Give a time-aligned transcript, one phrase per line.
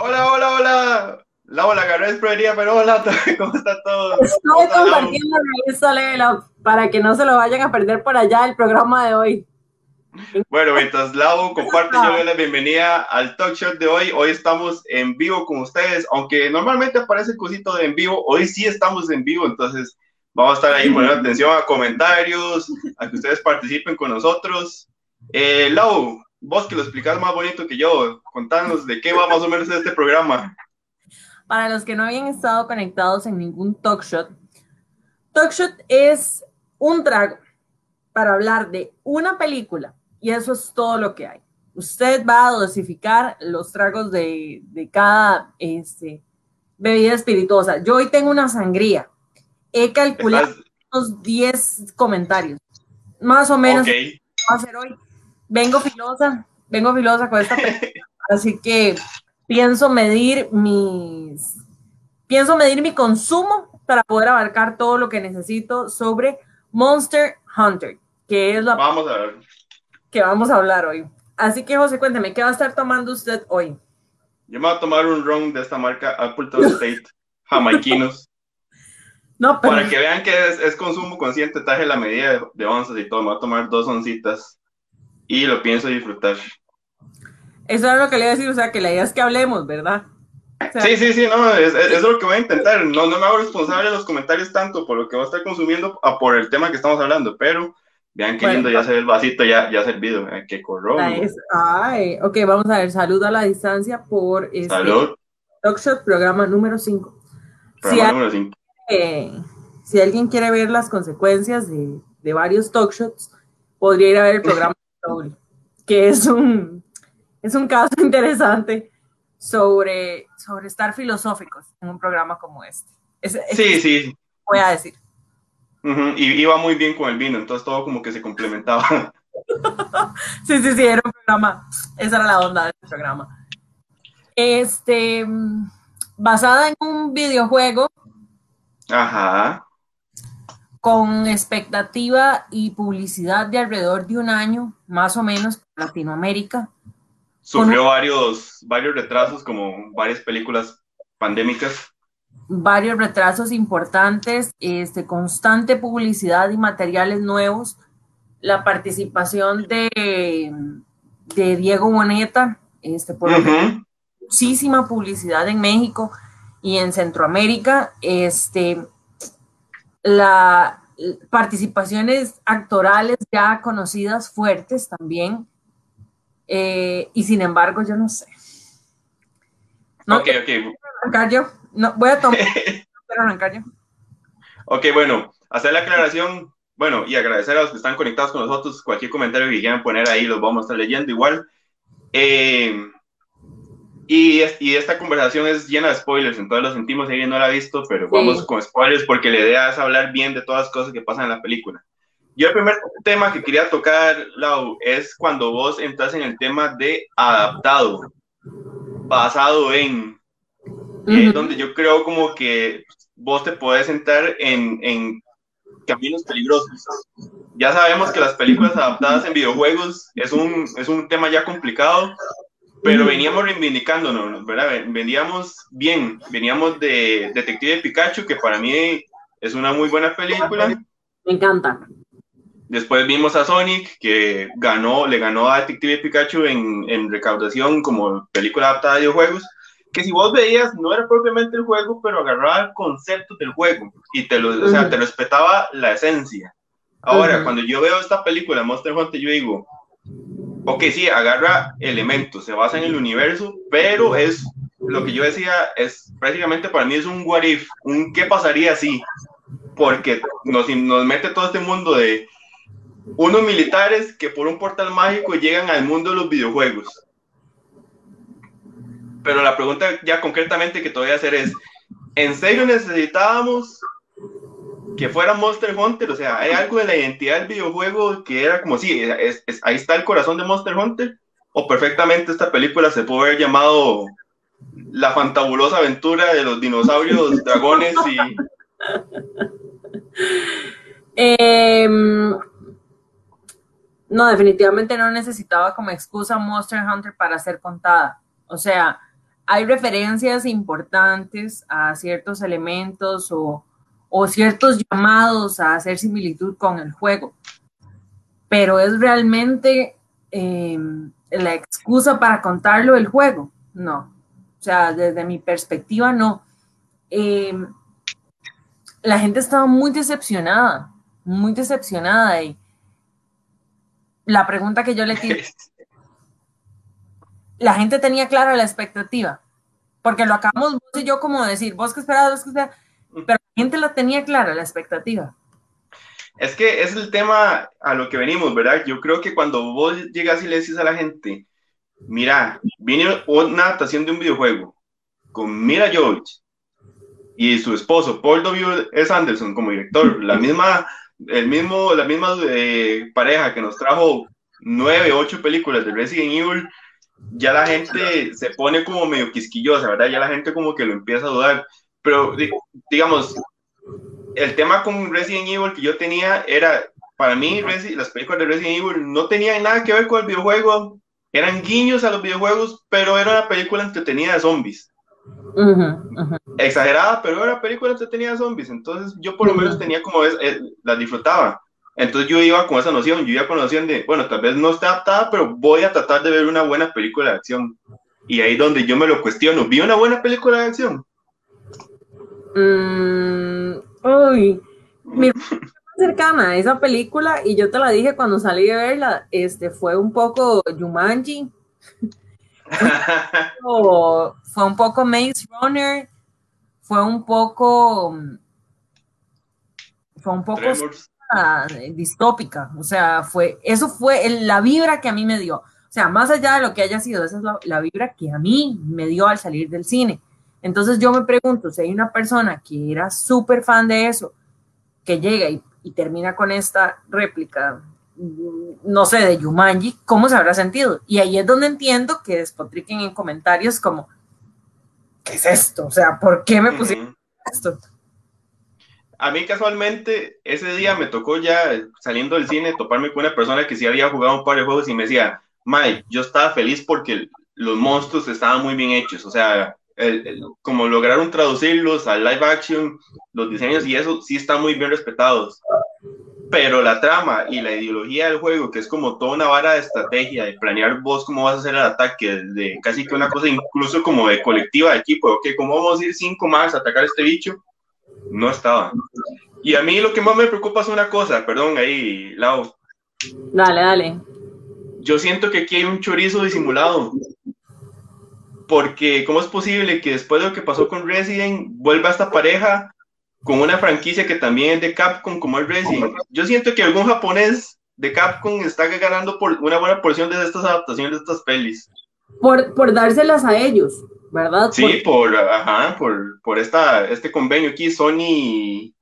[0.00, 1.24] Hola, hola, hola.
[1.46, 3.02] La agarré proveería, pero hola,
[3.38, 4.20] ¿cómo está todo?
[4.22, 5.36] Estoy compartiendo
[5.80, 9.46] la para que no se lo vayan a perder por allá el programa de hoy.
[10.50, 14.12] Bueno, mientras Lau comparte, yo doy la bienvenida al talk show de hoy.
[14.14, 18.46] Hoy estamos en vivo con ustedes, aunque normalmente aparece el cosito de en vivo, hoy
[18.46, 19.98] sí estamos en vivo, entonces
[20.32, 24.88] vamos a estar ahí poniendo atención a comentarios, a que ustedes participen con nosotros.
[25.32, 29.42] Eh, Lau, vos que lo explicas más bonito que yo, contanos de qué va más
[29.42, 30.56] o menos este programa.
[31.46, 34.30] Para los que no habían estado conectados en ningún talk shot,
[35.32, 36.44] talk shot es
[36.78, 37.38] un trago
[38.12, 41.40] para hablar de una película y eso es todo lo que hay.
[41.74, 46.24] Usted va a dosificar los tragos de, de cada este,
[46.76, 47.82] bebida espirituosa.
[47.82, 49.08] Yo hoy tengo una sangría.
[49.72, 50.54] He calculado
[50.92, 52.58] unos 10 comentarios.
[53.20, 53.82] Más o menos.
[53.82, 54.20] Okay.
[54.50, 54.96] Va a ser hoy
[55.48, 57.56] vengo filosa, vengo filosa con esta
[58.30, 58.94] así que
[59.46, 61.56] pienso medir mis,
[62.26, 66.38] pienso medir mi consumo para poder abarcar todo lo que necesito sobre
[66.70, 69.38] Monster Hunter, que es la vamos a ver.
[70.10, 71.06] que vamos a hablar hoy.
[71.36, 73.76] Así que José, cuénteme, ¿qué va a estar tomando usted hoy?
[74.48, 77.04] Yo me voy a tomar un ron de esta marca Appleton State,
[77.44, 78.26] jamaiquinos.
[79.40, 79.72] No, pero...
[79.72, 83.20] Para que vean que es, consumo consciente, traje la medida de, de onzas y todo.
[83.22, 84.57] Me voy a tomar dos oncitas
[85.28, 86.36] y lo pienso disfrutar.
[87.68, 89.20] Eso era lo que le iba a decir, o sea, que la idea es que
[89.20, 90.04] hablemos, ¿verdad?
[90.80, 92.84] sí, sí, sí, no, es, es, lo que voy a intentar.
[92.84, 95.44] No, no me hago responsable de los comentarios tanto por lo que voy a estar
[95.44, 97.76] consumiendo a por el tema que estamos hablando, pero
[98.14, 100.98] vean qué lindo ya se ve el vasito ya, ya servido, eh, qué corrón.
[101.52, 105.14] Ay, ok, vamos a ver, salud a la distancia por este Salud.
[105.62, 107.22] Talk Shot, programa número 5.
[107.82, 108.56] Programa número 5.
[109.84, 113.30] si alguien quiere ver las consecuencias de, de varios talk shots,
[113.78, 114.74] podría ir a ver el programa
[115.86, 116.84] que es un,
[117.42, 118.90] es un caso interesante
[119.38, 122.90] sobre, sobre estar filosóficos en un programa como este.
[123.22, 124.16] sí, sí.
[124.46, 124.94] Voy a decir.
[126.16, 129.12] Y iba muy bien con el vino, entonces todo como que se complementaba.
[130.46, 133.46] sí, sí, sí, era un programa, esa era la onda del programa.
[134.34, 135.26] Este,
[136.16, 137.90] basada en un videojuego.
[138.90, 139.67] Ajá
[140.80, 146.70] con expectativa y publicidad de alrededor de un año, más o menos, Latinoamérica.
[147.40, 150.82] Sufrió varios, varios retrasos, como varias películas
[151.18, 151.92] pandémicas.
[152.48, 157.76] Varios retrasos importantes, este, constante publicidad y materiales nuevos,
[158.40, 160.52] la participación de,
[161.34, 163.30] de Diego Boneta, este, por
[164.20, 166.10] muchísima publicidad en México
[166.62, 168.86] y en Centroamérica, este,
[170.02, 170.82] la
[171.30, 175.46] participaciones actorales ya conocidas fuertes también.
[176.46, 178.26] Eh, y sin embargo, yo no sé.
[180.06, 180.74] No, ok, ok.
[181.02, 181.46] Arrancar yo.
[181.72, 182.40] No, voy a tomar.
[183.18, 183.60] arrancar yo.
[184.66, 186.52] Ok, bueno, hacer la aclaración.
[186.76, 188.82] Bueno, y agradecer a los que están conectados con nosotros.
[188.82, 191.46] Cualquier comentario que quieran poner ahí, los vamos a estar leyendo igual.
[192.12, 192.90] Eh,
[194.08, 197.50] y, y, esta conversación es llena de spoilers, entonces lo sentimos, ella no la ha
[197.50, 200.92] visto, pero vamos con spoilers porque la idea es hablar bien de todas las cosas
[200.92, 201.84] que pasan en la película.
[202.34, 206.74] Yo el primer tema que quería tocar, Lau, es cuando vos entras en el tema
[206.78, 208.00] de adaptado,
[208.42, 210.18] basado en,
[211.06, 215.20] eh, donde yo creo como que vos te podés entrar en, en
[215.86, 216.70] caminos peligrosos.
[217.56, 222.14] Ya sabemos que las películas adaptadas en videojuegos es un, es un tema ya complicado,
[222.82, 224.84] pero veníamos reivindicándonos, ¿verdad?
[224.88, 229.04] Veníamos bien, veníamos de Detective Pikachu, que para mí
[229.40, 230.68] es una muy buena película.
[231.24, 231.80] Me encanta.
[232.68, 238.28] Después vimos a Sonic, que ganó, le ganó a Detective Pikachu en, en recaudación como
[238.32, 239.46] película adaptada a videojuegos,
[239.92, 243.92] que si vos veías no era propiamente el juego, pero agarraba el concepto del juego
[244.12, 246.54] y te lo, o sea, te respetaba la esencia.
[247.00, 249.66] Ahora, cuando yo veo esta película, Monster Hunter, yo digo,
[250.68, 254.44] ok, sí, agarra elementos, se basa en el universo, pero es
[254.78, 258.76] lo que yo decía, es prácticamente para mí es un what if, un qué pasaría
[258.76, 259.02] si,
[259.74, 262.28] porque nos, nos mete todo este mundo de
[263.16, 267.06] unos militares que por un portal mágico llegan al mundo de los videojuegos.
[269.24, 271.50] Pero la pregunta ya concretamente que te voy a hacer es,
[272.14, 273.80] ¿en serio necesitábamos
[274.98, 278.60] que fuera Monster Hunter, o sea, hay algo de la identidad del videojuego que era
[278.60, 281.18] como, sí, es, ahí está el corazón de Monster Hunter,
[281.52, 284.06] o perfectamente esta película se puede haber llamado
[284.90, 288.18] La fantabulosa aventura de los dinosaurios, dragones y...
[291.14, 292.36] Em,
[294.08, 298.20] no, definitivamente no necesitaba como excusa Monster Hunter para ser contada.
[298.48, 299.00] O sea,
[299.46, 303.64] hay referencias importantes a ciertos elementos o,
[304.08, 307.34] o ciertos llamados a hacer similitud con el juego,
[308.48, 309.96] pero es realmente
[310.30, 310.78] eh,
[311.30, 314.12] la excusa para contarlo el juego, no.
[314.58, 316.42] O sea, desde mi perspectiva, no.
[317.10, 317.52] Eh,
[319.02, 320.92] la gente estaba muy decepcionada,
[321.24, 322.42] muy decepcionada.
[322.42, 322.56] Y
[324.24, 325.44] la pregunta que yo le tiré,
[327.58, 329.40] la gente tenía clara la expectativa,
[330.02, 332.76] porque lo acabamos vos y yo como decir, vos que esperabas, vos que esperabas,
[333.26, 335.34] pero gente la tenía clara la expectativa.
[336.38, 338.84] Es que es el tema a lo que venimos, ¿verdad?
[338.86, 341.46] Yo creo que cuando vos llegas y le dices a la gente,
[342.06, 344.76] mira, viene una adaptación de un videojuego
[345.32, 346.22] con Mira George
[347.36, 348.88] y su esposo Paul W.
[348.92, 349.12] S.
[349.12, 350.86] Anderson como director, la misma,
[351.26, 354.28] el mismo, la misma eh, pareja que nos trajo
[354.60, 356.68] nueve, ocho películas de Resident Evil,
[357.32, 360.06] ya la gente se pone como medio quisquillosa, ¿verdad?
[360.06, 361.66] Ya la gente como que lo empieza a dudar.
[362.02, 362.36] Pero,
[362.90, 363.34] digamos,
[364.34, 366.84] el tema con Resident Evil que yo tenía era,
[367.16, 367.62] para mí,
[367.96, 371.00] las películas de Resident Evil no tenían nada que ver con el videojuego,
[371.32, 374.90] eran guiños a los videojuegos, pero era una película entretenida de zombies.
[376.56, 380.36] Exagerada, pero era película entretenida de zombies, entonces yo por lo menos tenía como, es,
[380.40, 381.60] eh, la disfrutaba.
[381.96, 384.54] Entonces yo iba con esa noción, yo iba con la noción de, bueno, tal vez
[384.54, 387.76] no está adaptada, pero voy a tratar de ver una buena película de acción.
[388.28, 391.04] Y ahí donde yo me lo cuestiono, ¿vi una buena película de acción?
[392.54, 394.60] Mm, uy,
[395.04, 395.30] mi
[395.96, 399.96] cercana a esa película, y yo te la dije cuando salí de verla, este, fue
[399.96, 401.50] un poco Jumanji,
[404.42, 406.08] fue un poco Maze Runner,
[406.80, 408.16] fue un poco,
[410.16, 410.62] fue un poco
[411.94, 416.08] distópica, o sea, fue, eso fue la vibra que a mí me dio, o sea,
[416.08, 419.06] más allá de lo que haya sido, esa es la vibra que a mí me
[419.06, 420.20] dio al salir del cine.
[420.62, 424.32] Entonces yo me pregunto, si hay una persona que era súper fan de eso,
[425.04, 425.62] que llega y,
[425.96, 427.80] termina con esta réplica,
[428.16, 431.00] mm, no sé, de Yumanji, ¿cómo se habrá sentido?
[431.06, 434.06] Y ahí es donde entiendo que despotriquen en comentarios como,
[435.24, 435.86] ¿qué es esto?
[435.86, 437.16] O sea, ¿por qué me pusieron
[437.50, 437.78] esto?
[439.18, 443.66] A mí casualmente ese día me tocó ya saliendo del cine toparme con una persona
[443.66, 446.84] que sí había jugado un par de juegos y me decía, Mike, yo estaba feliz
[446.86, 449.74] porque los monstruos estaban muy bien hechos, o sea,
[450.62, 452.98] como lograron traducirlos al live action,
[453.32, 455.60] los diseños y eso sí están muy bien respetados.
[456.50, 459.80] Pero la trama y la ideología del juego, que es como toda una vara de
[459.80, 463.48] estrategia, de planear vos cómo vas a hacer el ataque, de casi que una cosa
[463.48, 467.02] incluso como de colectiva de equipo, ok, ¿cómo vamos a ir cinco más a atacar
[467.02, 467.56] a este bicho?
[468.30, 468.92] No estaba.
[469.62, 472.72] Y a mí lo que más me preocupa es una cosa, perdón, ahí, Lau.
[473.52, 474.20] Dale, dale.
[475.00, 477.12] Yo siento que aquí hay un chorizo disimulado
[478.68, 482.94] porque ¿cómo es posible que después de lo que pasó con Resident vuelva esta pareja
[483.42, 486.14] con una franquicia que también es de Capcom como el Resident?
[486.28, 490.64] Yo siento que algún japonés de Capcom está ganando por una buena porción de estas
[490.64, 491.90] adaptaciones de estas pelis.
[492.40, 494.70] Por, por dárselas a ellos, ¿verdad?
[494.70, 498.92] Sí, por, ajá, por, por esta, este convenio aquí, Sony,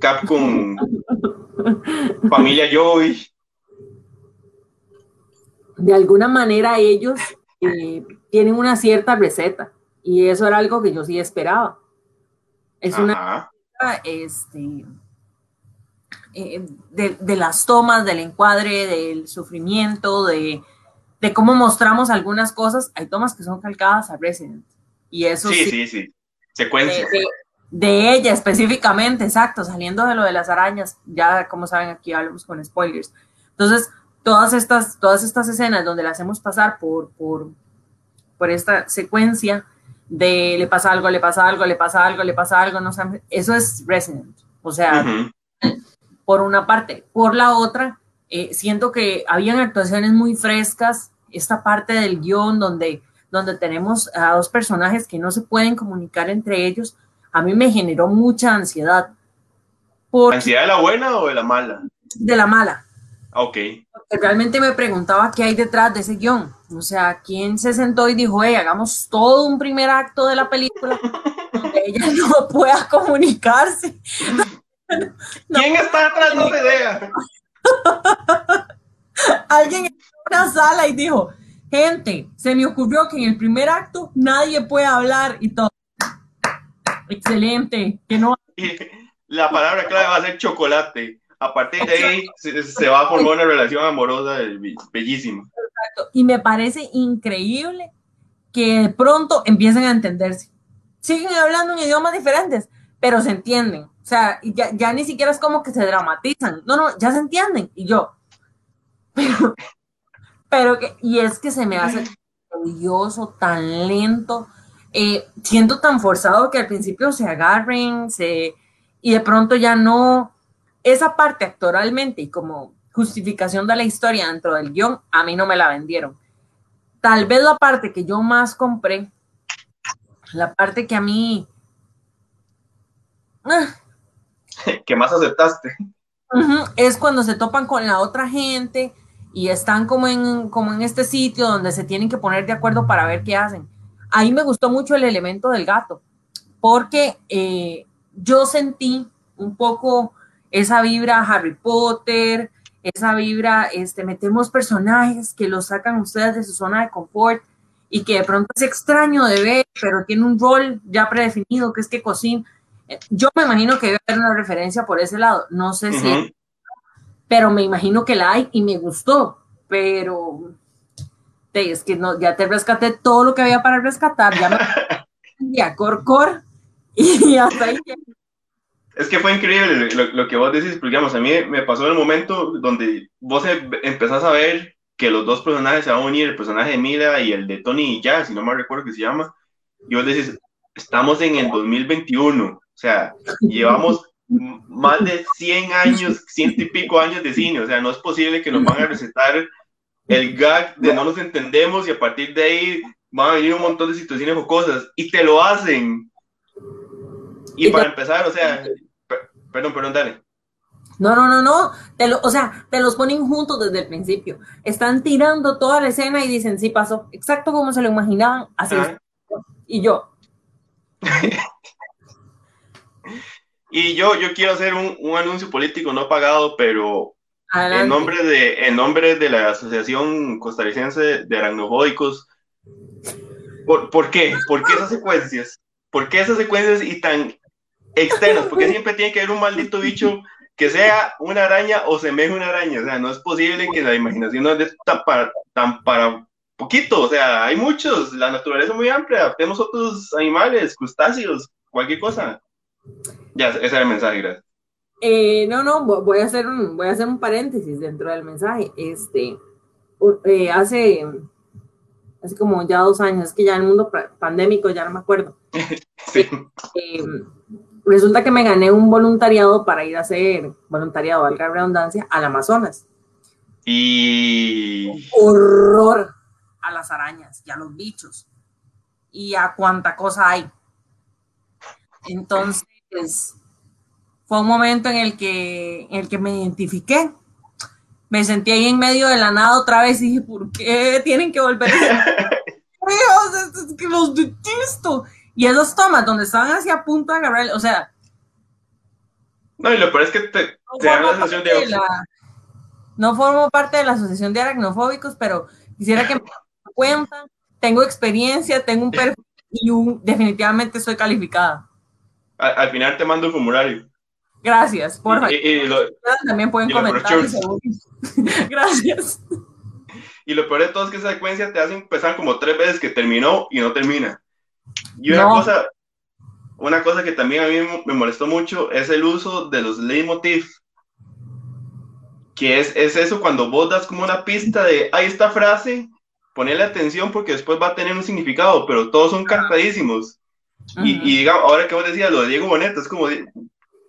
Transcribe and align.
Capcom, 0.00 0.76
Familia 2.28 2.68
Joy. 2.70 3.24
De 5.76 5.94
alguna 5.94 6.26
manera 6.26 6.80
ellos 6.80 7.20
eh, 7.60 8.04
tienen 8.30 8.54
una 8.54 8.76
cierta 8.76 9.16
receta 9.16 9.72
y 10.02 10.28
eso 10.28 10.46
era 10.46 10.58
algo 10.58 10.82
que 10.82 10.92
yo 10.92 11.04
sí 11.04 11.18
esperaba. 11.18 11.78
Es 12.80 12.96
una 12.98 13.50
este, 14.04 14.84
eh, 16.34 16.66
de, 16.90 17.36
las 17.36 17.66
tomas, 17.66 18.04
del 18.04 18.20
encuadre, 18.20 18.86
del 18.86 19.28
sufrimiento, 19.28 20.26
de, 20.26 20.62
cómo 21.34 21.54
mostramos 21.54 22.10
algunas 22.10 22.52
cosas. 22.52 22.92
Hay 22.94 23.06
tomas 23.06 23.34
que 23.34 23.42
son 23.42 23.60
calcadas 23.60 24.10
a 24.10 24.16
Resident. 24.16 24.64
Y 25.10 25.24
eso 25.24 25.48
sí, 25.48 25.64
sí, 25.70 25.86
sí. 25.86 26.14
Secuencia. 26.52 27.06
De, 27.70 28.14
ella 28.14 28.32
específicamente, 28.32 29.24
exacto, 29.24 29.64
saliendo 29.64 30.06
de 30.06 30.14
lo 30.14 30.22
de 30.22 30.32
las 30.32 30.48
arañas, 30.48 30.98
ya 31.06 31.48
como 31.48 31.66
saben 31.66 31.90
aquí 31.90 32.12
hablamos 32.12 32.44
con 32.44 32.64
spoilers. 32.64 33.12
Entonces, 33.50 33.90
todas 34.28 34.52
estas, 34.52 35.00
todas 35.00 35.24
estas 35.24 35.48
escenas 35.48 35.86
donde 35.86 36.02
la 36.02 36.10
hacemos 36.10 36.38
pasar 36.38 36.78
por, 36.78 37.08
por, 37.12 37.48
por 38.36 38.50
esta 38.50 38.86
secuencia 38.86 39.64
de 40.06 40.56
le 40.58 40.66
pasa 40.66 40.92
algo, 40.92 41.08
le 41.08 41.18
pasa 41.18 41.48
algo, 41.48 41.64
le 41.64 41.76
pasa 41.76 42.04
algo, 42.04 42.22
le 42.22 42.34
pasa 42.34 42.60
algo, 42.60 42.78
no 42.78 42.92
sé, 42.92 43.22
eso 43.30 43.54
es 43.54 43.84
Resident. 43.86 44.36
O 44.60 44.70
sea, 44.70 45.30
por 46.26 46.42
una 46.42 46.66
parte. 46.66 47.06
Por 47.10 47.34
la 47.34 47.56
otra, 47.56 48.00
eh, 48.28 48.52
siento 48.52 48.92
que 48.92 49.24
habían 49.26 49.60
actuaciones 49.60 50.12
muy 50.12 50.36
frescas, 50.36 51.10
esta 51.30 51.62
parte 51.62 51.94
del 51.94 52.20
guion 52.20 52.58
donde, 52.58 53.00
donde 53.30 53.56
tenemos 53.56 54.14
a 54.14 54.34
dos 54.34 54.50
personajes 54.50 55.08
que 55.08 55.18
no 55.18 55.30
se 55.30 55.40
pueden 55.40 55.74
comunicar 55.74 56.28
entre 56.28 56.66
ellos, 56.66 56.98
a 57.32 57.40
mí 57.40 57.54
me 57.54 57.70
generó 57.70 58.08
mucha 58.08 58.54
ansiedad. 58.54 59.08
¿Ansiedad 60.34 60.62
de 60.62 60.66
la 60.66 60.80
buena 60.80 61.16
o 61.16 61.28
de 61.28 61.34
la 61.34 61.42
mala? 61.42 61.80
De 62.14 62.36
la 62.36 62.46
mala. 62.46 62.84
Ok. 63.32 63.56
Realmente 64.10 64.60
me 64.60 64.72
preguntaba 64.72 65.30
qué 65.34 65.42
hay 65.42 65.54
detrás 65.54 65.92
de 65.92 66.00
ese 66.00 66.16
guion. 66.16 66.54
O 66.74 66.80
sea, 66.82 67.20
¿quién 67.24 67.58
se 67.58 67.72
sentó 67.72 68.08
y 68.08 68.14
dijo, 68.14 68.42
hey, 68.42 68.54
hagamos 68.54 69.08
todo 69.08 69.46
un 69.46 69.58
primer 69.58 69.90
acto 69.90 70.26
de 70.26 70.36
la 70.36 70.48
película 70.48 70.98
donde 71.52 71.82
ella 71.86 72.06
no 72.14 72.48
pueda 72.50 72.88
comunicarse? 72.88 73.98
¿Quién 75.48 75.76
está 75.76 76.04
detrás 76.04 76.34
de 76.34 76.44
esa 76.46 76.62
idea? 76.62 77.10
Alguien 79.48 79.86
en 79.86 79.98
una 80.30 80.50
sala 80.50 80.86
y 80.86 80.94
dijo, 80.94 81.30
gente, 81.70 82.28
se 82.36 82.54
me 82.54 82.64
ocurrió 82.64 83.08
que 83.10 83.18
en 83.18 83.30
el 83.30 83.36
primer 83.36 83.68
acto 83.68 84.10
nadie 84.14 84.62
puede 84.62 84.86
hablar 84.86 85.36
y 85.40 85.50
todo. 85.50 85.68
Excelente, 87.10 87.98
que 88.08 88.18
no. 88.18 88.36
La 89.26 89.50
palabra 89.50 89.86
clave 89.86 90.06
va 90.06 90.16
a 90.16 90.22
ser 90.22 90.38
chocolate 90.38 91.20
a 91.40 91.54
partir 91.54 91.84
de 91.84 91.92
ahí 91.92 92.26
se, 92.36 92.88
va 92.88 93.02
a 93.02 93.08
formar 93.08 93.34
una 93.34 93.44
relación 93.44 93.84
amorosa 93.84 94.38
bellísima. 94.92 95.42
Exacto. 95.44 96.10
Y 96.12 96.24
me 96.24 96.38
parece 96.38 96.88
increíble 96.92 97.92
que 98.52 98.82
de 98.82 98.88
pronto 98.88 99.42
empiecen 99.44 99.84
a 99.84 99.90
entenderse. 99.90 100.50
Siguen 101.00 101.32
hablando 101.34 101.74
en 101.74 101.80
idiomas 101.80 102.12
diferentes, 102.12 102.68
pero 103.00 103.20
se 103.20 103.30
entienden. 103.30 103.84
O 103.84 104.06
sea, 104.08 104.40
ya, 104.42 104.70
ya 104.72 104.92
ni 104.92 105.04
siquiera 105.04 105.30
es 105.30 105.38
como 105.38 105.62
que 105.62 105.70
se 105.70 105.84
dramatizan. 105.84 106.62
No, 106.66 106.76
no, 106.76 106.98
ya 106.98 107.12
se 107.12 107.18
entienden. 107.18 107.70
Y 107.74 107.86
yo, 107.86 108.12
pero, 109.14 109.54
pero 110.48 110.78
que, 110.78 110.96
y 111.02 111.18
es 111.18 111.38
que 111.38 111.50
se 111.50 111.66
me 111.66 111.78
hace 111.78 112.04
odioso, 112.50 113.34
tan 113.38 113.86
lento. 113.86 114.48
Eh, 114.92 115.26
siento 115.42 115.80
tan 115.80 116.00
forzado 116.00 116.50
que 116.50 116.58
al 116.58 116.66
principio 116.66 117.12
se 117.12 117.28
agarren, 117.28 118.10
se, 118.10 118.54
y 119.02 119.12
de 119.12 119.20
pronto 119.20 119.56
ya 119.56 119.76
no. 119.76 120.32
Esa 120.82 121.16
parte 121.16 121.44
actoralmente 121.44 122.22
y 122.22 122.28
como 122.28 122.74
justificación 122.92 123.66
de 123.66 123.76
la 123.76 123.84
historia 123.84 124.28
dentro 124.28 124.54
del 124.54 124.72
guion, 124.72 125.00
a 125.10 125.22
mí 125.24 125.36
no 125.36 125.46
me 125.46 125.56
la 125.56 125.68
vendieron. 125.68 126.18
Tal 127.00 127.26
vez 127.26 127.42
la 127.42 127.56
parte 127.56 127.92
que 127.92 128.04
yo 128.04 128.22
más 128.22 128.54
compré, 128.54 129.10
la 130.32 130.54
parte 130.54 130.86
que 130.86 130.96
a 130.96 131.00
mí... 131.00 131.46
Ah, 133.44 133.68
que 134.86 134.96
más 134.96 135.12
aceptaste. 135.12 135.76
es 136.76 136.96
cuando 136.96 137.22
se 137.22 137.34
topan 137.34 137.66
con 137.66 137.86
la 137.86 138.00
otra 138.00 138.28
gente 138.28 138.92
y 139.32 139.48
están 139.48 139.86
como 139.86 140.08
en, 140.08 140.48
como 140.48 140.72
en 140.72 140.82
este 140.82 141.04
sitio 141.04 141.46
donde 141.46 141.72
se 141.72 141.84
tienen 141.84 142.08
que 142.08 142.18
poner 142.18 142.46
de 142.46 142.52
acuerdo 142.52 142.86
para 142.86 143.06
ver 143.06 143.22
qué 143.22 143.36
hacen. 143.36 143.68
Ahí 144.10 144.32
me 144.32 144.42
gustó 144.42 144.70
mucho 144.70 144.94
el 144.94 145.04
elemento 145.04 145.50
del 145.50 145.64
gato, 145.64 146.02
porque 146.60 147.18
eh, 147.28 147.86
yo 148.14 148.46
sentí 148.46 149.06
un 149.36 149.54
poco 149.54 150.14
esa 150.50 150.82
vibra 150.82 151.20
Harry 151.22 151.54
Potter, 151.54 152.50
esa 152.82 153.14
vibra, 153.14 153.64
este, 153.66 154.04
metemos 154.04 154.50
personajes 154.50 155.34
que 155.34 155.48
los 155.48 155.66
sacan 155.66 156.00
ustedes 156.00 156.36
de 156.36 156.44
su 156.44 156.52
zona 156.52 156.82
de 156.82 156.90
confort 156.90 157.42
y 157.90 158.04
que 158.04 158.18
de 158.18 158.24
pronto 158.24 158.48
es 158.54 158.62
extraño 158.62 159.24
de 159.24 159.42
ver, 159.42 159.66
pero 159.80 160.04
tiene 160.06 160.24
un 160.24 160.38
rol 160.38 160.80
ya 160.84 161.08
predefinido, 161.08 161.72
que 161.72 161.80
es 161.80 161.88
que 161.88 162.02
cocina. 162.02 162.44
Yo 163.10 163.28
me 163.34 163.42
imagino 163.42 163.78
que 163.78 163.86
debe 163.86 163.98
haber 164.06 164.20
una 164.20 164.34
referencia 164.34 164.86
por 164.86 165.00
ese 165.00 165.18
lado, 165.18 165.44
no 165.50 165.74
sé 165.74 165.92
si, 165.92 166.34
pero 167.26 167.50
me 167.50 167.62
imagino 167.62 168.04
que 168.04 168.14
la 168.14 168.32
hay 168.32 168.48
y 168.52 168.62
me 168.62 168.78
gustó, 168.78 169.38
pero 169.68 170.54
es 171.52 171.84
que 171.84 171.96
no, 171.96 172.18
ya 172.18 172.36
te 172.36 172.46
rescaté 172.46 172.92
todo 172.92 173.24
lo 173.24 173.34
que 173.34 173.42
había 173.42 173.62
para 173.62 173.80
rescatar, 173.80 174.38
ya 174.38 174.48
me 174.48 174.58
ya 175.56 175.74
cor 175.76 176.04
cor 176.04 176.42
y 176.94 177.36
hasta 177.36 177.64
ahí 177.66 177.78
es 178.98 179.08
que 179.08 179.20
fue 179.20 179.32
increíble 179.32 179.88
lo, 179.94 180.26
que 180.26 180.36
vos 180.36 180.52
decís, 180.52 180.72
porque 180.72 180.88
digamos, 180.88 181.14
a 181.14 181.20
mí 181.20 181.30
me 181.48 181.62
pasó 181.62 181.86
el 181.86 181.94
momento 181.94 182.58
donde 182.58 183.08
vos 183.20 183.46
em, 183.46 183.70
empezás 183.84 184.24
a 184.24 184.32
ver 184.32 184.74
que 184.96 185.08
los 185.08 185.24
dos 185.24 185.40
personajes 185.42 185.84
se 185.84 185.92
van 185.92 186.02
a 186.02 186.04
unir, 186.04 186.28
el 186.28 186.36
personaje 186.36 186.72
de 186.72 186.78
Mila 186.78 187.20
y 187.20 187.32
el 187.32 187.46
de 187.46 187.58
Tony 187.58 188.02
ya, 188.02 188.24
si 188.24 188.34
no 188.34 188.42
me 188.42 188.56
recuerdo 188.56 188.84
que 188.84 188.92
se 188.92 189.02
llama, 189.02 189.32
y 189.88 189.94
vos 189.94 190.04
decís, 190.04 190.36
estamos 190.74 191.22
en 191.22 191.36
el 191.36 191.48
2021, 191.48 192.44
o 192.44 192.60
sea, 192.74 193.14
llevamos 193.40 194.04
más 194.26 195.04
de 195.04 195.24
100 195.36 195.72
años, 195.72 196.24
ciento 196.26 196.62
y 196.62 196.66
pico 196.66 196.98
años 196.98 197.22
de 197.22 197.32
cine, 197.32 197.60
o 197.60 197.68
sea, 197.68 197.80
no 197.80 197.92
es 197.92 197.98
posible 197.98 198.42
que 198.42 198.50
nos 198.50 198.64
van 198.64 198.82
a 198.82 198.86
recetar 198.86 199.48
el 200.08 200.36
gag 200.36 200.74
de 200.74 200.92
no 200.92 201.04
nos 201.04 201.18
entendemos 201.18 201.86
y 201.86 201.92
a 201.92 201.98
partir 202.00 202.34
de 202.34 202.42
ahí 202.42 202.82
van 203.12 203.30
a 203.30 203.34
venir 203.34 203.54
un 203.54 203.62
montón 203.62 203.92
de 203.92 203.96
situaciones 203.96 204.36
o 204.36 204.44
cosas, 204.44 204.90
y 204.96 205.08
te 205.08 205.22
lo 205.22 205.40
hacen. 205.40 206.10
Y 207.56 207.70
para 207.70 207.90
empezar, 207.90 208.26
o 208.26 208.32
sea, 208.32 208.64
Perdón, 209.52 209.72
perdón, 209.72 209.92
dale. 209.92 210.22
No, 210.98 211.14
no, 211.14 211.28
no, 211.28 211.42
no. 211.42 211.72
Te 211.96 212.08
lo, 212.08 212.20
o 212.22 212.30
sea, 212.30 212.66
te 212.70 212.80
los 212.80 212.96
ponen 212.96 213.26
juntos 213.26 213.60
desde 213.60 213.80
el 213.80 213.88
principio. 213.88 214.38
Están 214.64 215.02
tirando 215.02 215.58
toda 215.58 215.80
la 215.80 215.88
escena 215.88 216.24
y 216.24 216.28
dicen, 216.28 216.58
sí 216.58 216.70
pasó, 216.70 217.08
exacto 217.12 217.52
como 217.52 217.72
se 217.72 217.82
lo 217.82 217.88
imaginaban, 217.88 218.48
así 218.56 218.74
Y 219.66 219.80
yo. 219.80 220.12
y 223.70 223.94
yo, 223.94 224.16
yo 224.16 224.34
quiero 224.34 224.52
hacer 224.52 224.74
un, 224.74 224.96
un, 224.98 225.16
anuncio 225.16 225.48
político 225.50 225.92
no 225.92 226.08
pagado, 226.08 226.56
pero 226.56 227.14
en 227.54 227.88
nombre, 227.88 228.24
de, 228.24 228.66
en 228.66 228.74
nombre 228.74 229.14
de 229.14 229.30
la 229.30 229.50
Asociación 229.50 230.40
Costarricense 230.40 231.24
de 231.24 231.38
Aracnofóbicos, 231.38 232.26
¿por, 233.64 233.90
¿por 233.90 234.10
qué? 234.10 234.34
¿Por 234.48 234.64
qué 234.64 234.72
esas 234.72 234.88
secuencias? 234.88 235.60
¿Por 235.90 236.08
qué 236.08 236.20
esas 236.20 236.36
secuencias 236.36 236.82
y 236.82 237.00
tan 237.00 237.37
externos, 238.02 238.46
porque 238.46 238.68
siempre 238.70 238.94
tiene 238.94 239.12
que 239.12 239.20
haber 239.20 239.32
un 239.32 239.40
maldito 239.40 239.80
bicho 239.80 240.22
que 240.56 240.70
sea 240.70 241.14
una 241.20 241.44
araña 241.44 241.82
o 241.86 241.98
semeje 241.98 242.34
una 242.34 242.48
araña, 242.48 242.80
o 242.80 242.84
sea, 242.84 242.98
no 242.98 243.10
es 243.10 243.18
posible 243.20 243.68
que 243.72 243.80
la 243.80 243.94
imaginación 243.94 244.42
no 244.42 244.52
es 244.52 244.76
tan 244.84 245.02
para, 245.06 245.32
tan 245.52 245.84
para 245.84 246.26
poquito, 246.56 247.02
o 247.02 247.08
sea, 247.08 247.46
hay 247.46 247.54
muchos, 247.54 248.12
la 248.12 248.32
naturaleza 248.32 248.72
es 248.72 248.76
muy 248.76 248.88
amplia, 248.88 249.32
tenemos 249.38 249.60
otros 249.60 250.12
animales, 250.14 250.74
crustáceos, 250.74 251.48
cualquier 251.70 252.00
cosa. 252.00 252.42
Ya, 253.34 253.50
ese 253.50 253.66
era 253.66 253.82
el 253.82 253.88
mensaje, 253.88 254.20
gracias. 254.20 254.44
Eh, 255.00 255.46
no, 255.46 255.62
no, 255.62 255.84
voy 255.84 256.18
a 256.18 256.24
hacer 256.24 256.46
un, 256.48 256.76
voy 256.76 256.88
a 256.88 256.90
hacer 256.90 257.06
un 257.06 257.20
paréntesis 257.20 257.78
dentro 257.78 258.10
del 258.10 258.24
mensaje. 258.24 258.72
Este, 258.76 259.38
eh, 260.24 260.50
hace, 260.50 261.06
hace 262.20 262.36
como 262.36 262.66
ya 262.66 262.80
dos 262.80 263.00
años, 263.00 263.28
es 263.28 263.34
que 263.34 263.44
ya 263.44 263.54
en 263.54 263.62
el 263.62 263.68
mundo 263.68 263.92
pandémico 264.18 264.70
ya 264.70 264.84
no 264.84 264.90
me 264.90 264.98
acuerdo. 264.98 265.36
sí. 266.12 266.28
Eh, 266.74 267.04
resulta 267.88 268.22
que 268.22 268.30
me 268.30 268.44
gané 268.44 268.70
un 268.70 268.90
voluntariado 268.90 269.64
para 269.64 269.84
ir 269.84 269.96
a 269.96 270.00
hacer 270.00 270.52
voluntariado, 270.68 271.22
valga 271.22 271.48
redundancia, 271.48 272.06
al 272.10 272.24
Amazonas. 272.24 272.86
Y. 273.64 275.08
Horror 275.12 276.14
a 276.60 276.70
las 276.70 276.90
arañas 276.90 277.42
y 277.44 277.50
a 277.50 277.56
los 277.56 277.74
bichos 277.74 278.28
y 279.10 279.34
a 279.34 279.54
cuánta 279.56 279.96
cosa 279.96 280.28
hay. 280.28 280.50
Entonces, 282.06 283.34
fue 284.26 284.40
un 284.40 284.46
momento 284.46 284.88
en 284.88 284.96
el 284.96 285.16
que, 285.16 285.86
en 285.90 285.96
el 285.96 286.08
que 286.08 286.18
me 286.18 286.36
identifiqué. 286.36 287.12
Me 288.10 288.24
sentí 288.24 288.50
ahí 288.50 288.66
en 288.66 288.78
medio 288.78 289.08
de 289.08 289.16
la 289.16 289.30
nada 289.30 289.58
otra 289.58 289.82
vez 289.82 290.00
y 290.00 290.08
dije, 290.08 290.22
¿por 290.22 290.50
qué 290.50 291.00
tienen 291.04 291.30
que 291.30 291.40
volver? 291.40 291.70
Dios, 291.70 293.54
es 293.70 293.76
que 293.76 293.86
los 293.86 294.14
detesto. 294.14 295.04
Y 295.38 295.46
esos 295.46 295.72
tomas 295.76 296.04
donde 296.04 296.24
estaban 296.24 296.50
hacia 296.50 296.82
punto 296.82 297.12
de 297.12 297.20
agarrar, 297.20 297.46
o 297.54 297.60
sea. 297.60 297.92
No, 299.56 299.72
y 299.72 299.78
lo 299.78 299.92
peor 299.92 300.02
es 300.02 300.10
que 300.10 300.18
te, 300.18 300.42
no 300.42 300.78
te 300.80 300.86
dan 300.88 301.04
la 301.04 301.10
sensación 301.12 301.44
de. 301.44 301.78
no 302.96 303.14
formo 303.14 303.48
parte 303.48 303.76
de 303.76 303.84
la 303.84 303.92
asociación 303.92 304.32
de 304.32 304.40
aracnofóbicos, 304.40 305.14
pero 305.14 305.46
quisiera 305.76 306.08
que 306.08 306.16
me 306.16 306.22
cuenta. 306.74 307.24
Tengo 307.60 307.84
experiencia, 307.84 308.64
tengo 308.64 308.82
un 308.82 308.90
perfil 308.90 309.24
y 309.52 309.70
un, 309.70 310.04
definitivamente 310.04 310.80
soy 310.80 310.96
calificada. 310.96 311.70
Al, 312.36 312.70
final 312.70 312.96
te 312.96 313.04
mando 313.04 313.28
un 313.28 313.32
formulario. 313.32 313.88
Gracias, 314.42 314.98
por 314.98 315.20
favor. 315.20 315.30
También 316.26 316.50
pueden 316.50 316.68
comentar. 316.68 317.16
Gracias. 318.50 319.20
Y 320.26 320.34
lo 320.34 320.48
peor 320.48 320.62
de 320.62 320.68
todo 320.68 320.86
es 320.86 320.90
que 320.90 320.96
esa 320.96 321.12
secuencia 321.12 321.52
te 321.52 321.60
hacen 321.60 321.76
empezar 321.76 322.16
como 322.16 322.40
tres 322.40 322.58
veces 322.58 322.80
que 322.80 322.90
terminó 322.90 323.46
y 323.52 323.60
no 323.60 323.72
termina. 323.72 324.20
Y 325.00 325.12
una 325.12 325.24
cosa, 325.24 325.66
una 326.58 326.82
cosa 326.82 327.04
que 327.04 327.12
también 327.12 327.44
a 327.44 327.48
mí 327.48 327.82
me 327.86 327.94
molestó 327.94 328.26
mucho 328.26 328.70
es 328.72 328.90
el 328.90 329.04
uso 329.04 329.48
de 329.48 329.62
los 329.62 329.78
leitmotiv. 329.78 330.46
Que 332.34 332.60
es, 332.60 332.74
es 332.76 332.96
eso 332.96 333.20
cuando 333.20 333.50
vos 333.50 333.70
das 333.70 333.86
como 333.86 334.04
una 334.04 334.24
pista 334.24 334.64
de, 334.64 334.88
hay 334.92 335.06
esta 335.06 335.30
frase, 335.30 335.88
ponerle 336.34 336.64
atención 336.64 337.10
porque 337.10 337.32
después 337.32 337.60
va 337.60 337.68
a 337.68 337.74
tener 337.74 337.96
un 337.96 338.02
significado, 338.02 338.66
pero 338.66 338.90
todos 338.90 339.10
son 339.10 339.24
cantadísimos. 339.24 340.20
Y, 340.84 340.96
y 341.02 341.18
digamos, 341.18 341.44
ahora 341.44 341.66
que 341.66 341.74
vos 341.74 341.84
decías 341.84 342.10
lo 342.10 342.22
de 342.22 342.28
Diego 342.28 342.46
Boneta, 342.46 342.80
es 342.80 342.88
como 342.88 343.08
de, 343.08 343.24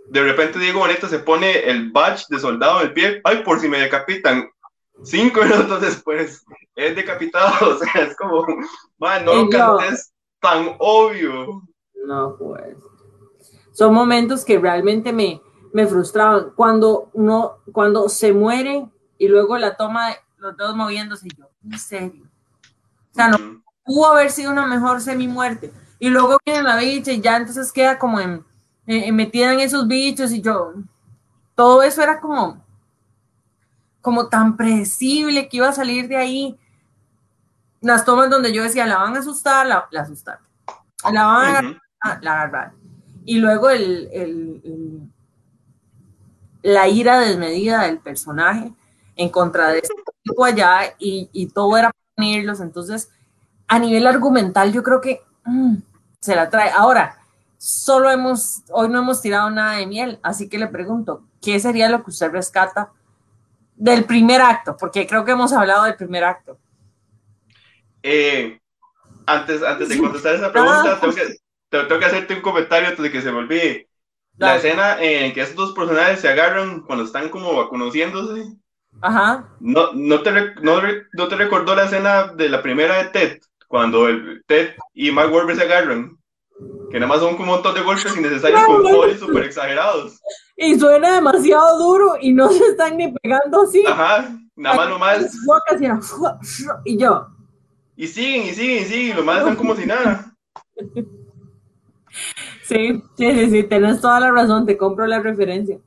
de 0.08 0.24
repente 0.24 0.60
Diego 0.60 0.80
Boneta 0.80 1.08
se 1.08 1.20
pone 1.20 1.70
el 1.70 1.92
badge 1.92 2.26
de 2.30 2.40
soldado 2.40 2.80
en 2.80 2.88
el 2.88 2.94
pie, 2.94 3.22
ay, 3.24 3.44
por 3.44 3.60
si 3.60 3.68
me 3.68 3.80
decapitan. 3.80 4.50
Cinco 5.04 5.42
minutos 5.44 5.82
después 5.82 6.44
es 6.76 6.96
decapitado, 6.96 7.76
o 7.76 7.78
sea, 7.78 8.04
es 8.04 8.16
como, 8.16 8.46
man, 8.98 9.26
no 9.26 9.36
lo 9.36 9.50
cantes 9.50 10.12
tan 10.40 10.76
obvio. 10.80 11.64
No, 12.06 12.36
pues. 12.38 12.76
Son 13.72 13.94
momentos 13.94 14.44
que 14.44 14.60
realmente 14.60 15.14
me, 15.14 15.42
me 15.74 15.88
frustraban. 15.88 16.52
Cuando 16.56 17.10
uno, 17.14 17.58
cuando 17.72 18.10
se 18.10 18.34
muere 18.34 18.88
y 19.18 19.28
luego 19.28 19.58
la 19.58 19.76
toma 19.78 20.16
los 20.38 20.56
dedos 20.58 20.76
moviéndose, 20.76 21.28
yo, 21.38 21.50
en 21.64 21.78
serio. 21.78 22.26
O 23.12 23.16
sea, 23.16 23.30
no 23.30 23.62
pudo 23.90 24.12
haber 24.12 24.32
sido 24.32 24.52
una 24.52 24.68
mejor 24.68 25.02
semi-muerte. 25.02 25.74
Y 25.98 26.10
luego 26.10 26.38
viene 26.46 26.62
la 26.62 26.78
bicha 26.78 27.12
y 27.12 27.22
ya 27.22 27.38
entonces 27.38 27.72
queda 27.72 27.98
como 27.98 28.20
en, 28.20 28.46
metida 29.16 29.54
en 29.54 29.60
esos 29.60 29.88
bichos 29.88 30.32
y 30.32 30.42
yo, 30.42 30.74
todo 31.56 31.82
eso 31.82 32.02
era 32.02 32.22
como, 32.22 32.64
como 34.02 34.28
tan 34.30 34.56
predecible 34.56 35.50
que 35.50 35.58
iba 35.58 35.70
a 35.70 35.74
salir 35.74 36.08
de 36.08 36.18
ahí 36.18 36.59
las 37.82 38.06
tomas 38.06 38.30
donde 38.30 38.54
yo 38.54 38.64
decía, 38.64 38.86
la 38.86 38.98
van 38.98 39.16
a 39.16 39.20
asustar, 39.20 39.66
la, 39.66 39.88
la 39.92 40.02
asustaron. 40.02 40.44
La 41.12 41.26
van 41.26 41.46
a 41.46 41.50
agarrar, 41.50 42.24
la 42.24 42.32
agarrar. 42.34 42.72
Y 43.26 43.38
luego 43.38 43.70
el, 43.70 44.10
el, 44.12 45.02
la 46.62 46.88
ira 46.88 47.20
desmedida 47.20 47.84
del 47.84 48.00
personaje 48.00 48.74
en 49.16 49.30
contra 49.30 49.70
de 49.70 49.80
ese 49.80 49.94
tipo 50.24 50.44
allá 50.44 50.96
y, 50.98 51.30
y 51.32 51.48
todo 51.48 51.78
era 51.78 51.92
para 51.92 52.28
unirlos. 52.28 52.60
Entonces, 52.60 53.10
a 53.68 53.80
nivel 53.80 54.08
argumental 54.08 54.74
yo 54.74 54.84
creo 54.84 55.00
que 55.00 55.22
mm, 55.46 55.76
se 56.20 56.36
la 56.36 56.50
trae. 56.50 56.72
Ahora, 56.72 57.18
solo 57.58 58.10
hemos, 58.10 58.64
hoy 58.72 58.90
no 58.90 59.00
hemos 59.00 59.22
tirado 59.22 59.50
nada 59.50 59.78
de 59.78 59.86
miel, 59.86 60.20
así 60.24 60.50
que 60.50 60.58
le 60.58 60.68
pregunto, 60.68 61.24
¿qué 61.42 61.60
sería 61.60 61.90
lo 61.90 62.04
que 62.04 62.10
usted 62.10 62.32
rescata 62.32 62.92
del 63.76 64.06
primer 64.06 64.42
acto? 64.42 64.76
Porque 64.78 65.06
creo 65.06 65.24
que 65.24 65.32
hemos 65.32 65.54
hablado 65.54 65.84
del 65.84 65.96
primer 65.96 66.24
acto. 66.24 66.58
Eh, 68.04 68.60
antes, 69.26 69.64
antes 69.64 69.90
de 69.90 69.98
contestar 69.98 70.36
esa 70.36 70.52
pregunta, 70.52 71.00
tengo, 71.02 71.14
que, 71.14 71.36
tengo 71.70 72.00
que 72.00 72.06
hacerte 72.06 72.34
un 72.34 72.42
comentario 72.42 72.90
antes 72.90 73.04
de 73.04 73.12
que 73.12 73.22
se 73.22 73.32
me 73.32 73.40
olvide. 73.40 73.90
La 74.38 74.56
escena 74.56 75.02
en 75.02 75.34
que 75.34 75.42
esos 75.42 75.56
dos 75.56 75.74
personajes 75.74 76.22
se 76.22 76.30
agarran 76.30 76.82
cuando 76.82 77.04
están 77.04 77.28
como 77.28 77.68
conociéndose. 77.68 78.46
Ajá. 79.02 79.50
No, 79.60 79.92
no, 79.94 80.22
te, 80.22 80.32
no, 80.62 80.82
no 81.14 81.28
te 81.28 81.36
recordó 81.36 81.76
la 81.76 81.86
escena 81.86 82.28
de 82.28 82.48
la 82.48 82.62
primera 82.62 82.98
de 82.98 83.10
Ted, 83.10 83.40
cuando 83.68 84.08
el 84.08 84.42
Ted 84.48 84.76
y 84.94 85.12
Mark 85.12 85.32
Wahlberg 85.34 85.58
se 85.58 85.64
agarran. 85.64 86.18
Que 86.90 87.00
nada 87.00 87.08
más 87.08 87.20
son 87.20 87.38
como 87.38 87.52
un 87.52 87.58
montón 87.58 87.76
de 87.76 87.82
golpes 87.82 88.16
innecesarios 88.18 88.64
con 88.66 88.84
goles 88.84 89.20
súper 89.20 89.44
exagerados. 89.44 90.20
Y 90.58 90.78
suena 90.78 91.14
demasiado 91.14 91.78
duro 91.78 92.16
y 92.20 92.34
no 92.34 92.50
se 92.50 92.66
están 92.66 92.98
ni 92.98 93.14
pegando 93.14 93.62
así. 93.62 93.84
Ajá, 93.86 94.30
nada 94.56 94.76
más 94.76 94.90
nomás. 94.90 95.34
Y 96.86 96.98
yo. 96.98 97.28
Y 98.00 98.08
siguen, 98.08 98.48
y 98.48 98.54
siguen, 98.54 98.84
y 98.84 98.86
siguen, 98.86 99.18
lo 99.18 99.24
más 99.26 99.40
están 99.40 99.58
como 99.58 99.76
si 99.76 99.86
nada. 99.86 100.34
Sí, 102.64 103.02
sí, 103.18 103.32
sí, 103.34 103.50
sí, 103.50 103.64
tenés 103.64 104.00
toda 104.00 104.20
la 104.20 104.32
razón, 104.32 104.66
te 104.66 104.78
compro 104.78 105.08
la 105.08 105.20
referencia. 105.22 105.80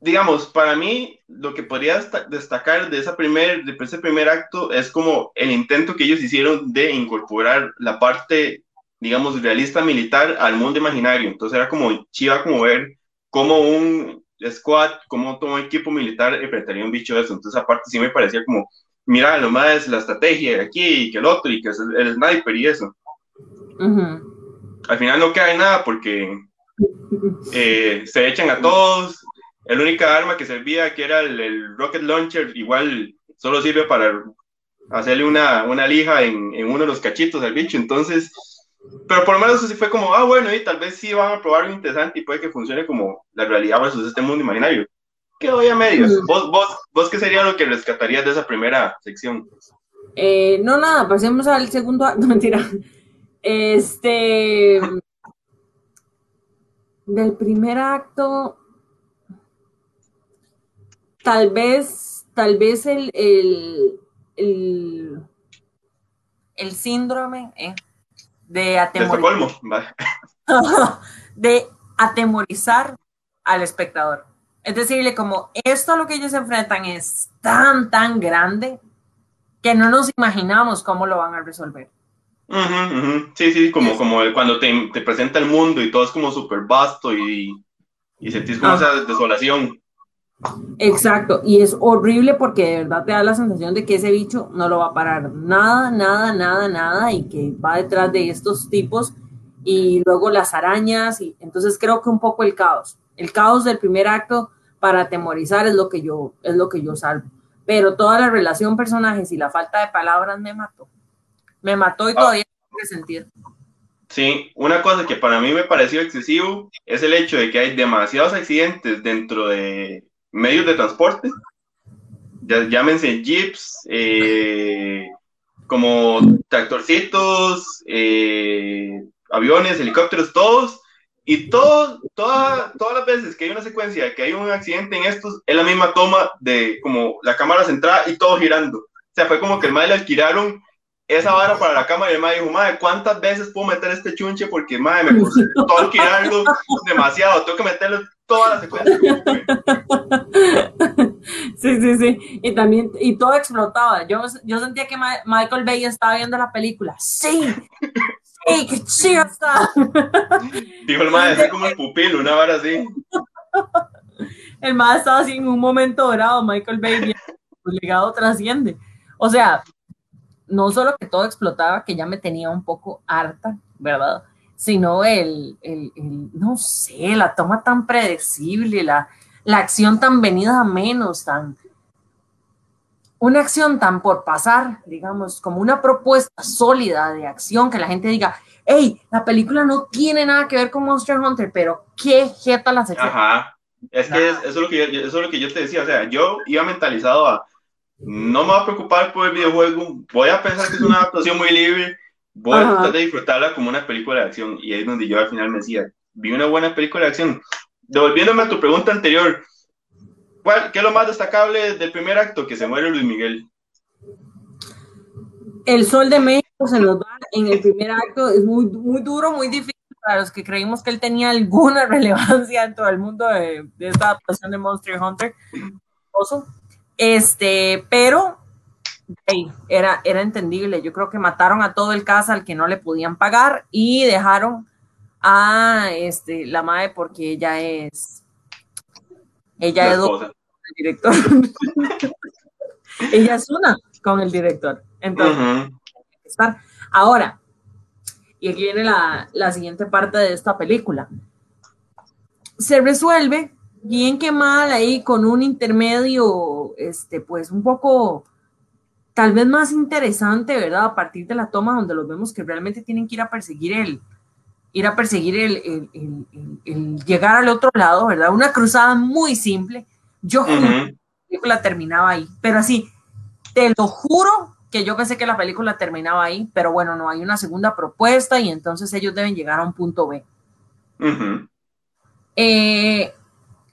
Digamos, 0.00 0.46
para 0.46 0.74
mí, 0.74 1.20
lo 1.28 1.54
que 1.54 1.62
podría 1.62 2.00
destacar 2.28 2.90
de, 2.90 2.98
esa 2.98 3.16
primer, 3.16 3.64
de 3.64 3.76
ese 3.80 3.98
primer 3.98 4.28
acto 4.28 4.72
es 4.72 4.90
como 4.90 5.30
el 5.36 5.52
intento 5.52 5.94
que 5.94 6.04
ellos 6.04 6.20
hicieron 6.20 6.72
de 6.72 6.90
incorporar 6.90 7.72
la 7.78 8.00
parte, 8.00 8.64
digamos, 8.98 9.40
realista 9.40 9.84
militar 9.84 10.36
al 10.40 10.56
mundo 10.56 10.80
imaginario. 10.80 11.28
Entonces 11.30 11.56
era 11.56 11.68
como 11.68 12.06
chiva 12.10 12.42
como 12.42 12.62
ver 12.62 12.96
cómo 13.30 13.60
un 13.60 14.24
squad, 14.50 14.90
cómo 15.06 15.38
todo 15.38 15.54
un 15.54 15.60
equipo 15.60 15.92
militar 15.92 16.34
enfrentaría 16.34 16.84
un 16.84 16.92
bicho 16.92 17.14
de 17.14 17.22
eso. 17.22 17.34
Entonces, 17.34 17.60
aparte, 17.60 17.84
sí 17.86 18.00
me 18.00 18.10
parecía 18.10 18.44
como, 18.44 18.68
mira, 19.08 19.38
lo 19.38 19.50
más 19.50 19.88
la 19.88 19.98
estrategia 19.98 20.58
de 20.58 20.64
aquí 20.64 20.84
y 20.84 21.10
que 21.10 21.18
el 21.18 21.24
otro 21.24 21.50
y 21.50 21.62
que 21.62 21.70
es 21.70 21.80
el, 21.80 22.14
sniper 22.14 22.54
y 22.54 22.66
eso. 22.66 22.94
Al 23.80 24.98
final 24.98 25.18
no 25.18 25.32
queda 25.32 25.56
nada 25.56 25.82
porque 25.82 26.38
eh, 27.52 28.02
se 28.04 28.28
echan 28.28 28.50
a 28.50 28.60
todos. 28.60 29.24
El 29.64 29.80
única 29.80 30.16
arma 30.16 30.36
que 30.36 30.44
servía, 30.44 30.94
que 30.94 31.04
era 31.04 31.20
el, 31.20 31.76
rocket 31.78 32.02
launcher, 32.02 32.54
igual 32.54 33.14
solo 33.38 33.62
sirve 33.62 33.84
para 33.84 34.24
hacerle 34.90 35.24
una, 35.24 35.64
una 35.64 35.86
lija 35.86 36.22
en, 36.22 36.54
en, 36.54 36.66
uno 36.66 36.80
de 36.80 36.86
los 36.86 37.00
cachitos 37.00 37.42
al 37.42 37.54
bicho. 37.54 37.78
Entonces, 37.78 38.30
pero 39.08 39.24
por 39.24 39.34
lo 39.34 39.40
menos 39.40 39.64
así 39.64 39.74
fue 39.74 39.88
como, 39.88 40.14
ah, 40.14 40.24
bueno, 40.24 40.54
y 40.54 40.62
tal 40.62 40.78
vez 40.78 40.96
sí 40.96 41.14
van 41.14 41.32
a 41.32 41.40
probar 41.40 41.64
algo 41.64 41.76
interesante 41.76 42.18
y 42.18 42.24
puede 42.24 42.40
que 42.40 42.50
funcione 42.50 42.84
como 42.84 43.24
la 43.32 43.46
realidad 43.46 43.80
versus 43.80 44.06
este 44.06 44.20
mundo 44.20 44.44
imaginario. 44.44 44.86
Quedó 45.38 45.60
a 45.60 45.74
medios. 45.74 46.20
¿Vos, 46.26 46.50
vos, 46.50 46.78
¿Vos 46.92 47.08
qué 47.10 47.18
sería 47.18 47.44
lo 47.44 47.56
que 47.56 47.64
rescatarías 47.64 48.24
de 48.24 48.32
esa 48.32 48.46
primera 48.46 48.96
sección? 49.02 49.48
Eh, 50.16 50.60
no, 50.64 50.78
nada, 50.78 51.08
pasemos 51.08 51.46
al 51.46 51.68
segundo 51.68 52.04
acto, 52.04 52.26
mentira. 52.26 52.60
Este. 53.42 54.80
Del 57.06 57.36
primer 57.36 57.78
acto. 57.78 58.58
Tal 61.22 61.50
vez, 61.50 62.26
tal 62.34 62.58
vez 62.58 62.86
el, 62.86 63.10
el, 63.12 64.00
el, 64.36 65.22
el 66.56 66.72
síndrome 66.72 67.52
eh, 67.56 67.74
de 68.46 68.78
atemorizar. 68.78 69.94
de 71.36 71.66
atemorizar 71.96 72.96
al 73.44 73.62
espectador. 73.62 74.27
Es 74.62 74.74
decirle, 74.74 75.14
como 75.14 75.50
esto 75.64 75.92
a 75.92 75.96
lo 75.96 76.06
que 76.06 76.14
ellos 76.14 76.30
se 76.30 76.36
enfrentan 76.36 76.84
es 76.84 77.30
tan, 77.40 77.90
tan 77.90 78.20
grande 78.20 78.80
que 79.62 79.74
no 79.74 79.90
nos 79.90 80.10
imaginamos 80.16 80.82
cómo 80.82 81.06
lo 81.06 81.18
van 81.18 81.34
a 81.34 81.42
resolver. 81.42 81.90
Sí, 83.34 83.52
sí, 83.52 83.70
como, 83.70 83.96
como 83.96 84.20
cuando 84.32 84.58
te, 84.58 84.90
te, 84.92 85.02
presenta 85.02 85.38
el 85.38 85.46
mundo 85.46 85.82
y 85.82 85.90
todo 85.90 86.04
es 86.04 86.10
como 86.10 86.30
súper 86.30 86.60
vasto 86.60 87.12
y, 87.12 87.52
y 88.20 88.30
sentís 88.30 88.58
como 88.58 88.74
esa 88.74 89.04
desolación. 89.04 89.80
Exacto, 90.78 91.42
y 91.44 91.60
es 91.60 91.76
horrible 91.78 92.34
porque 92.34 92.64
de 92.64 92.76
verdad 92.84 93.04
te 93.04 93.12
da 93.12 93.24
la 93.24 93.34
sensación 93.34 93.74
de 93.74 93.84
que 93.84 93.96
ese 93.96 94.12
bicho 94.12 94.48
no 94.52 94.68
lo 94.68 94.78
va 94.78 94.86
a 94.86 94.94
parar. 94.94 95.30
Nada, 95.32 95.90
nada, 95.90 96.32
nada, 96.32 96.68
nada 96.68 97.12
y 97.12 97.24
que 97.24 97.52
va 97.62 97.76
detrás 97.76 98.12
de 98.12 98.30
estos 98.30 98.70
tipos 98.70 99.12
y 99.64 100.02
luego 100.06 100.30
las 100.30 100.54
arañas 100.54 101.20
y 101.20 101.34
entonces 101.40 101.76
creo 101.78 102.00
que 102.00 102.08
un 102.08 102.20
poco 102.20 102.44
el 102.44 102.54
caos, 102.54 102.96
el 103.18 103.32
caos 103.32 103.64
del 103.64 103.78
primer 103.78 104.08
acto 104.08 104.50
para 104.80 105.02
atemorizar 105.02 105.66
es 105.66 105.74
lo 105.74 105.88
que 105.88 106.00
yo 106.00 106.34
es 106.42 106.54
lo 106.54 106.68
que 106.68 106.80
yo 106.82 106.96
salvo, 106.96 107.28
pero 107.66 107.96
toda 107.96 108.18
la 108.18 108.30
relación 108.30 108.76
personajes 108.76 109.30
y 109.32 109.36
la 109.36 109.50
falta 109.50 109.80
de 109.84 109.92
palabras 109.92 110.40
me 110.40 110.54
mató. 110.54 110.88
Me 111.60 111.76
mató 111.76 112.08
y 112.08 112.12
ah. 112.12 112.20
todavía 112.20 112.44
no 112.44 112.76
tiene 112.76 112.88
sentido. 112.88 113.26
Sí, 114.08 114.50
una 114.54 114.80
cosa 114.80 115.04
que 115.06 115.16
para 115.16 115.40
mí 115.40 115.52
me 115.52 115.64
pareció 115.64 116.00
excesivo 116.00 116.70
es 116.86 117.02
el 117.02 117.12
hecho 117.12 117.36
de 117.36 117.50
que 117.50 117.58
hay 117.58 117.76
demasiados 117.76 118.32
accidentes 118.32 119.02
dentro 119.02 119.48
de 119.48 120.04
medios 120.32 120.64
de 120.64 120.74
transporte, 120.74 121.30
ya, 122.42 122.66
llámense 122.68 123.22
jeeps, 123.22 123.86
eh, 123.90 125.06
como 125.66 126.38
tractorcitos, 126.48 127.82
eh, 127.86 129.02
aviones, 129.30 129.78
helicópteros, 129.78 130.32
todos, 130.32 130.80
y 131.30 131.50
todos, 131.50 132.00
todas 132.14 132.94
las 132.94 133.04
veces 133.04 133.36
que 133.36 133.44
hay 133.44 133.50
una 133.50 133.60
secuencia, 133.60 134.14
que 134.14 134.22
hay 134.22 134.32
un 134.32 134.50
accidente 134.50 134.96
en 134.96 135.04
estos, 135.04 135.42
es 135.44 135.54
la 135.54 135.62
misma 135.62 135.92
toma 135.92 136.30
de 136.40 136.80
como 136.82 137.18
la 137.22 137.36
cámara 137.36 137.64
centrada 137.64 138.08
y 138.08 138.16
todo 138.16 138.38
girando. 138.38 138.78
O 138.78 139.14
sea, 139.14 139.26
fue 139.26 139.38
como 139.38 139.60
que 139.60 139.66
el 139.66 139.74
mal 139.74 139.88
le 139.88 139.94
alquilaron 139.96 140.62
esa 141.06 141.34
vara 141.34 141.58
para 141.58 141.74
la 141.74 141.86
cámara 141.86 142.12
y 142.12 142.14
el 142.14 142.22
madre 142.22 142.40
dijo, 142.40 142.50
madre, 142.50 142.78
¿cuántas 142.78 143.20
veces 143.20 143.50
puedo 143.52 143.66
meter 143.66 143.90
este 143.90 144.14
chunche? 144.14 144.46
Porque, 144.46 144.78
madre, 144.78 145.12
me 145.12 145.22
todo 145.54 145.78
alquilarlo 145.78 146.44
demasiado, 146.86 147.42
tengo 147.42 147.58
que 147.58 147.64
meterlo 147.64 148.00
toda 148.24 148.54
la 148.54 148.60
secuencia. 148.62 148.98
Sí, 151.56 151.80
sí, 151.80 151.98
sí. 151.98 152.40
Y 152.42 152.54
también, 152.54 152.90
y 153.00 153.18
todo 153.18 153.34
explotaba. 153.34 154.06
Yo, 154.06 154.22
yo 154.44 154.60
sentía 154.60 154.86
que 154.86 154.96
Michael 155.26 155.64
Bay 155.64 155.84
estaba 155.84 156.16
viendo 156.16 156.38
la 156.38 156.52
película. 156.52 156.94
Sí, 156.98 157.54
sí, 158.48 158.66
qué 158.66 158.84
chido 158.84 159.22
está. 159.22 159.70
Dijo 160.86 161.02
el 161.02 161.10
madre, 161.10 161.48
como 161.48 161.66
el 161.66 161.76
pupilo, 161.76 162.20
una 162.20 162.34
vara 162.34 162.54
así. 162.56 162.84
El 164.60 164.74
madre 164.74 164.98
estaba 164.98 165.20
así 165.20 165.36
en 165.36 165.46
un 165.46 165.60
momento 165.60 166.04
dorado. 166.04 166.42
Michael 166.42 166.78
Bay, 166.78 167.14
su 167.62 167.70
legado 167.70 168.12
trasciende. 168.12 168.76
O 169.16 169.30
sea, 169.30 169.62
no 170.48 170.70
solo 170.70 170.96
que 170.98 171.06
todo 171.06 171.24
explotaba, 171.24 171.84
que 171.84 171.94
ya 171.94 172.06
me 172.06 172.16
tenía 172.16 172.50
un 172.50 172.64
poco 172.64 173.02
harta, 173.06 173.56
¿verdad? 173.78 174.24
Sino 174.56 175.04
el, 175.04 175.56
el, 175.62 175.92
no 176.32 176.56
sé, 176.56 177.14
la 177.14 177.34
toma 177.34 177.62
tan 177.62 177.86
predecible, 177.86 178.82
la, 178.82 179.08
la 179.44 179.58
acción 179.58 180.00
tan 180.00 180.20
venida 180.20 180.60
a 180.60 180.64
menos, 180.64 181.24
tan... 181.24 181.56
Una 183.20 183.40
acción 183.40 183.78
tan 183.78 184.00
por 184.00 184.24
pasar, 184.24 184.78
digamos, 184.86 185.40
como 185.40 185.58
una 185.58 185.82
propuesta 185.82 186.42
sólida 186.42 187.12
de 187.12 187.26
acción 187.26 187.70
que 187.70 187.78
la 187.78 187.88
gente 187.88 188.08
diga, 188.08 188.40
hey, 188.64 189.00
la 189.10 189.24
película 189.24 189.64
no 189.64 189.88
tiene 189.90 190.24
nada 190.24 190.46
que 190.46 190.56
ver 190.56 190.70
con 190.70 190.84
Monster 190.84 191.18
Hunter, 191.18 191.50
pero 191.52 191.86
qué 191.96 192.28
jeta 192.28 192.72
la 192.72 192.86
sección. 192.86 193.08
Ajá. 193.08 193.58
Es 193.90 194.08
que 194.08 194.28
eso, 194.28 194.40
es 194.44 194.56
lo 194.56 194.68
que 194.68 194.76
yo, 194.76 195.00
eso 195.00 195.18
es 195.18 195.24
lo 195.26 195.30
que 195.30 195.38
yo 195.40 195.52
te 195.52 195.60
decía, 195.60 195.82
o 195.82 195.86
sea, 195.86 196.08
yo 196.08 196.38
iba 196.46 196.62
mentalizado 196.64 197.26
a, 197.26 197.46
no 197.98 198.42
me 198.42 198.52
voy 198.52 198.60
a 198.60 198.64
preocupar 198.64 199.12
por 199.12 199.26
el 199.26 199.32
videojuego, 199.32 200.00
voy 200.12 200.28
a 200.28 200.42
pensar 200.42 200.68
que 200.68 200.74
es 200.74 200.80
una 200.80 200.98
adaptación 200.98 201.38
muy 201.38 201.50
libre, 201.50 201.96
voy 202.34 202.58
a 202.58 202.68
tratar 202.68 202.92
de 202.92 202.98
disfrutarla 203.00 203.54
como 203.54 203.68
una 203.68 203.86
película 203.86 204.20
de 204.20 204.26
acción. 204.26 204.58
Y 204.60 204.72
ahí 204.72 204.80
es 204.80 204.86
donde 204.86 205.08
yo 205.08 205.18
al 205.18 205.28
final 205.28 205.50
me 205.50 205.58
decía, 205.58 205.86
vi 206.12 206.32
una 206.32 206.46
buena 206.46 206.74
película 206.74 207.04
de 207.04 207.10
acción. 207.10 207.42
Devolviéndome 207.82 208.42
a 208.42 208.48
tu 208.48 208.60
pregunta 208.60 208.92
anterior, 208.92 209.42
¿cuál, 210.48 210.72
¿qué 210.72 210.78
es 210.78 210.82
lo 210.82 210.92
más 210.92 211.06
destacable 211.06 211.74
del 211.74 211.92
primer 211.92 212.16
acto? 212.16 212.46
Que 212.46 212.56
se 212.56 212.66
muere 212.66 212.88
Luis 212.88 213.04
Miguel. 213.04 213.46
El 215.66 215.84
sol 215.84 216.08
de 216.08 216.20
México 216.20 216.66
se 216.66 216.80
nos 216.80 216.96
va 216.96 217.18
en 217.32 217.48
el 217.48 217.60
primer 217.60 217.90
acto, 217.90 218.30
es 218.30 218.42
muy, 218.42 218.64
muy 218.64 219.02
duro, 219.02 219.32
muy 219.32 219.48
difícil 219.48 219.74
para 220.00 220.20
los 220.20 220.30
que 220.30 220.42
creímos 220.42 220.82
que 220.82 220.88
él 220.88 221.00
tenía 221.00 221.28
alguna 221.28 221.84
relevancia 221.86 222.64
en 222.64 222.74
todo 222.74 222.88
el 222.88 222.98
mundo 222.98 223.28
de, 223.28 223.68
de 223.76 223.88
esta 223.88 224.06
adaptación 224.06 224.50
de 224.50 224.56
Monster 224.56 224.98
Hunter. 224.98 225.34
Este, 226.96 227.84
pero 227.90 228.38
era, 229.68 230.00
era 230.04 230.22
entendible. 230.22 230.80
Yo 230.80 230.94
creo 230.94 231.10
que 231.10 231.18
mataron 231.18 231.60
a 231.60 231.74
todo 231.74 231.92
el 231.92 232.04
casa 232.04 232.32
al 232.32 232.46
que 232.46 232.54
no 232.54 232.66
le 232.68 232.78
podían 232.78 233.16
pagar 233.16 233.66
y 233.70 234.06
dejaron 234.06 234.66
a 235.20 235.90
este, 235.92 236.46
la 236.46 236.62
madre 236.62 236.88
porque 236.88 237.32
ella 237.32 237.60
es. 237.60 238.24
Ella 239.58 239.92
es 239.92 239.98
director. 240.78 241.12
ella 243.12 243.34
es 243.34 243.50
una 243.50 243.76
con 244.02 244.20
el 244.20 244.30
director. 244.30 244.82
Entonces, 245.00 245.72
Ahora, 246.90 247.40
y 248.40 248.48
aquí 248.48 248.62
viene 248.62 248.84
la, 248.84 249.28
la 249.32 249.52
siguiente 249.52 249.86
parte 249.86 250.18
de 250.18 250.32
esta 250.32 250.56
película. 250.56 251.08
Se 252.58 252.80
resuelve 252.80 253.52
bien 253.82 254.18
que 254.18 254.32
mal 254.32 254.72
ahí 254.72 255.02
con 255.02 255.24
un 255.24 255.42
intermedio, 255.42 256.74
este, 256.76 257.20
pues 257.20 257.50
un 257.50 257.62
poco, 257.62 258.24
tal 259.14 259.32
vez 259.32 259.46
más 259.46 259.72
interesante, 259.72 260.56
¿verdad? 260.56 260.86
A 260.86 260.94
partir 260.94 261.26
de 261.26 261.34
la 261.34 261.50
toma 261.50 261.74
donde 261.74 261.94
los 261.94 262.08
vemos 262.08 262.32
que 262.32 262.42
realmente 262.42 262.82
tienen 262.82 263.06
que 263.06 263.16
ir 263.16 263.20
a 263.20 263.30
perseguir 263.30 263.72
el, 263.72 264.00
ir 264.72 264.86
a 264.86 264.96
perseguir 264.96 265.38
el, 265.38 265.56
el, 265.56 265.90
el, 265.92 266.60
el 266.64 267.04
llegar 267.04 267.36
al 267.36 267.48
otro 267.48 267.70
lado, 267.74 268.06
¿verdad? 268.06 268.32
Una 268.32 268.52
cruzada 268.52 268.94
muy 268.94 269.36
simple. 269.36 269.86
Yo 270.22 270.44
juro 270.44 270.60
que 270.60 270.86
la 270.86 271.26
película 271.28 271.62
terminaba 271.62 272.10
ahí, 272.10 272.28
pero 272.40 272.58
así, 272.58 272.90
te 273.54 273.72
lo 273.76 273.86
juro 273.86 274.56
que 274.70 274.84
yo 274.84 274.96
pensé 274.96 275.16
que 275.16 275.26
la 275.26 275.36
película 275.36 275.76
terminaba 275.78 276.24
ahí, 276.24 276.50
pero 276.52 276.72
bueno, 276.72 276.96
no 276.96 277.08
hay 277.08 277.20
una 277.20 277.36
segunda 277.36 277.74
propuesta 277.74 278.38
y 278.38 278.50
entonces 278.50 278.92
ellos 278.92 279.14
deben 279.14 279.34
llegar 279.34 279.60
a 279.60 279.64
un 279.64 279.72
punto 279.72 280.08
B. 280.08 280.24
eh, 282.36 283.14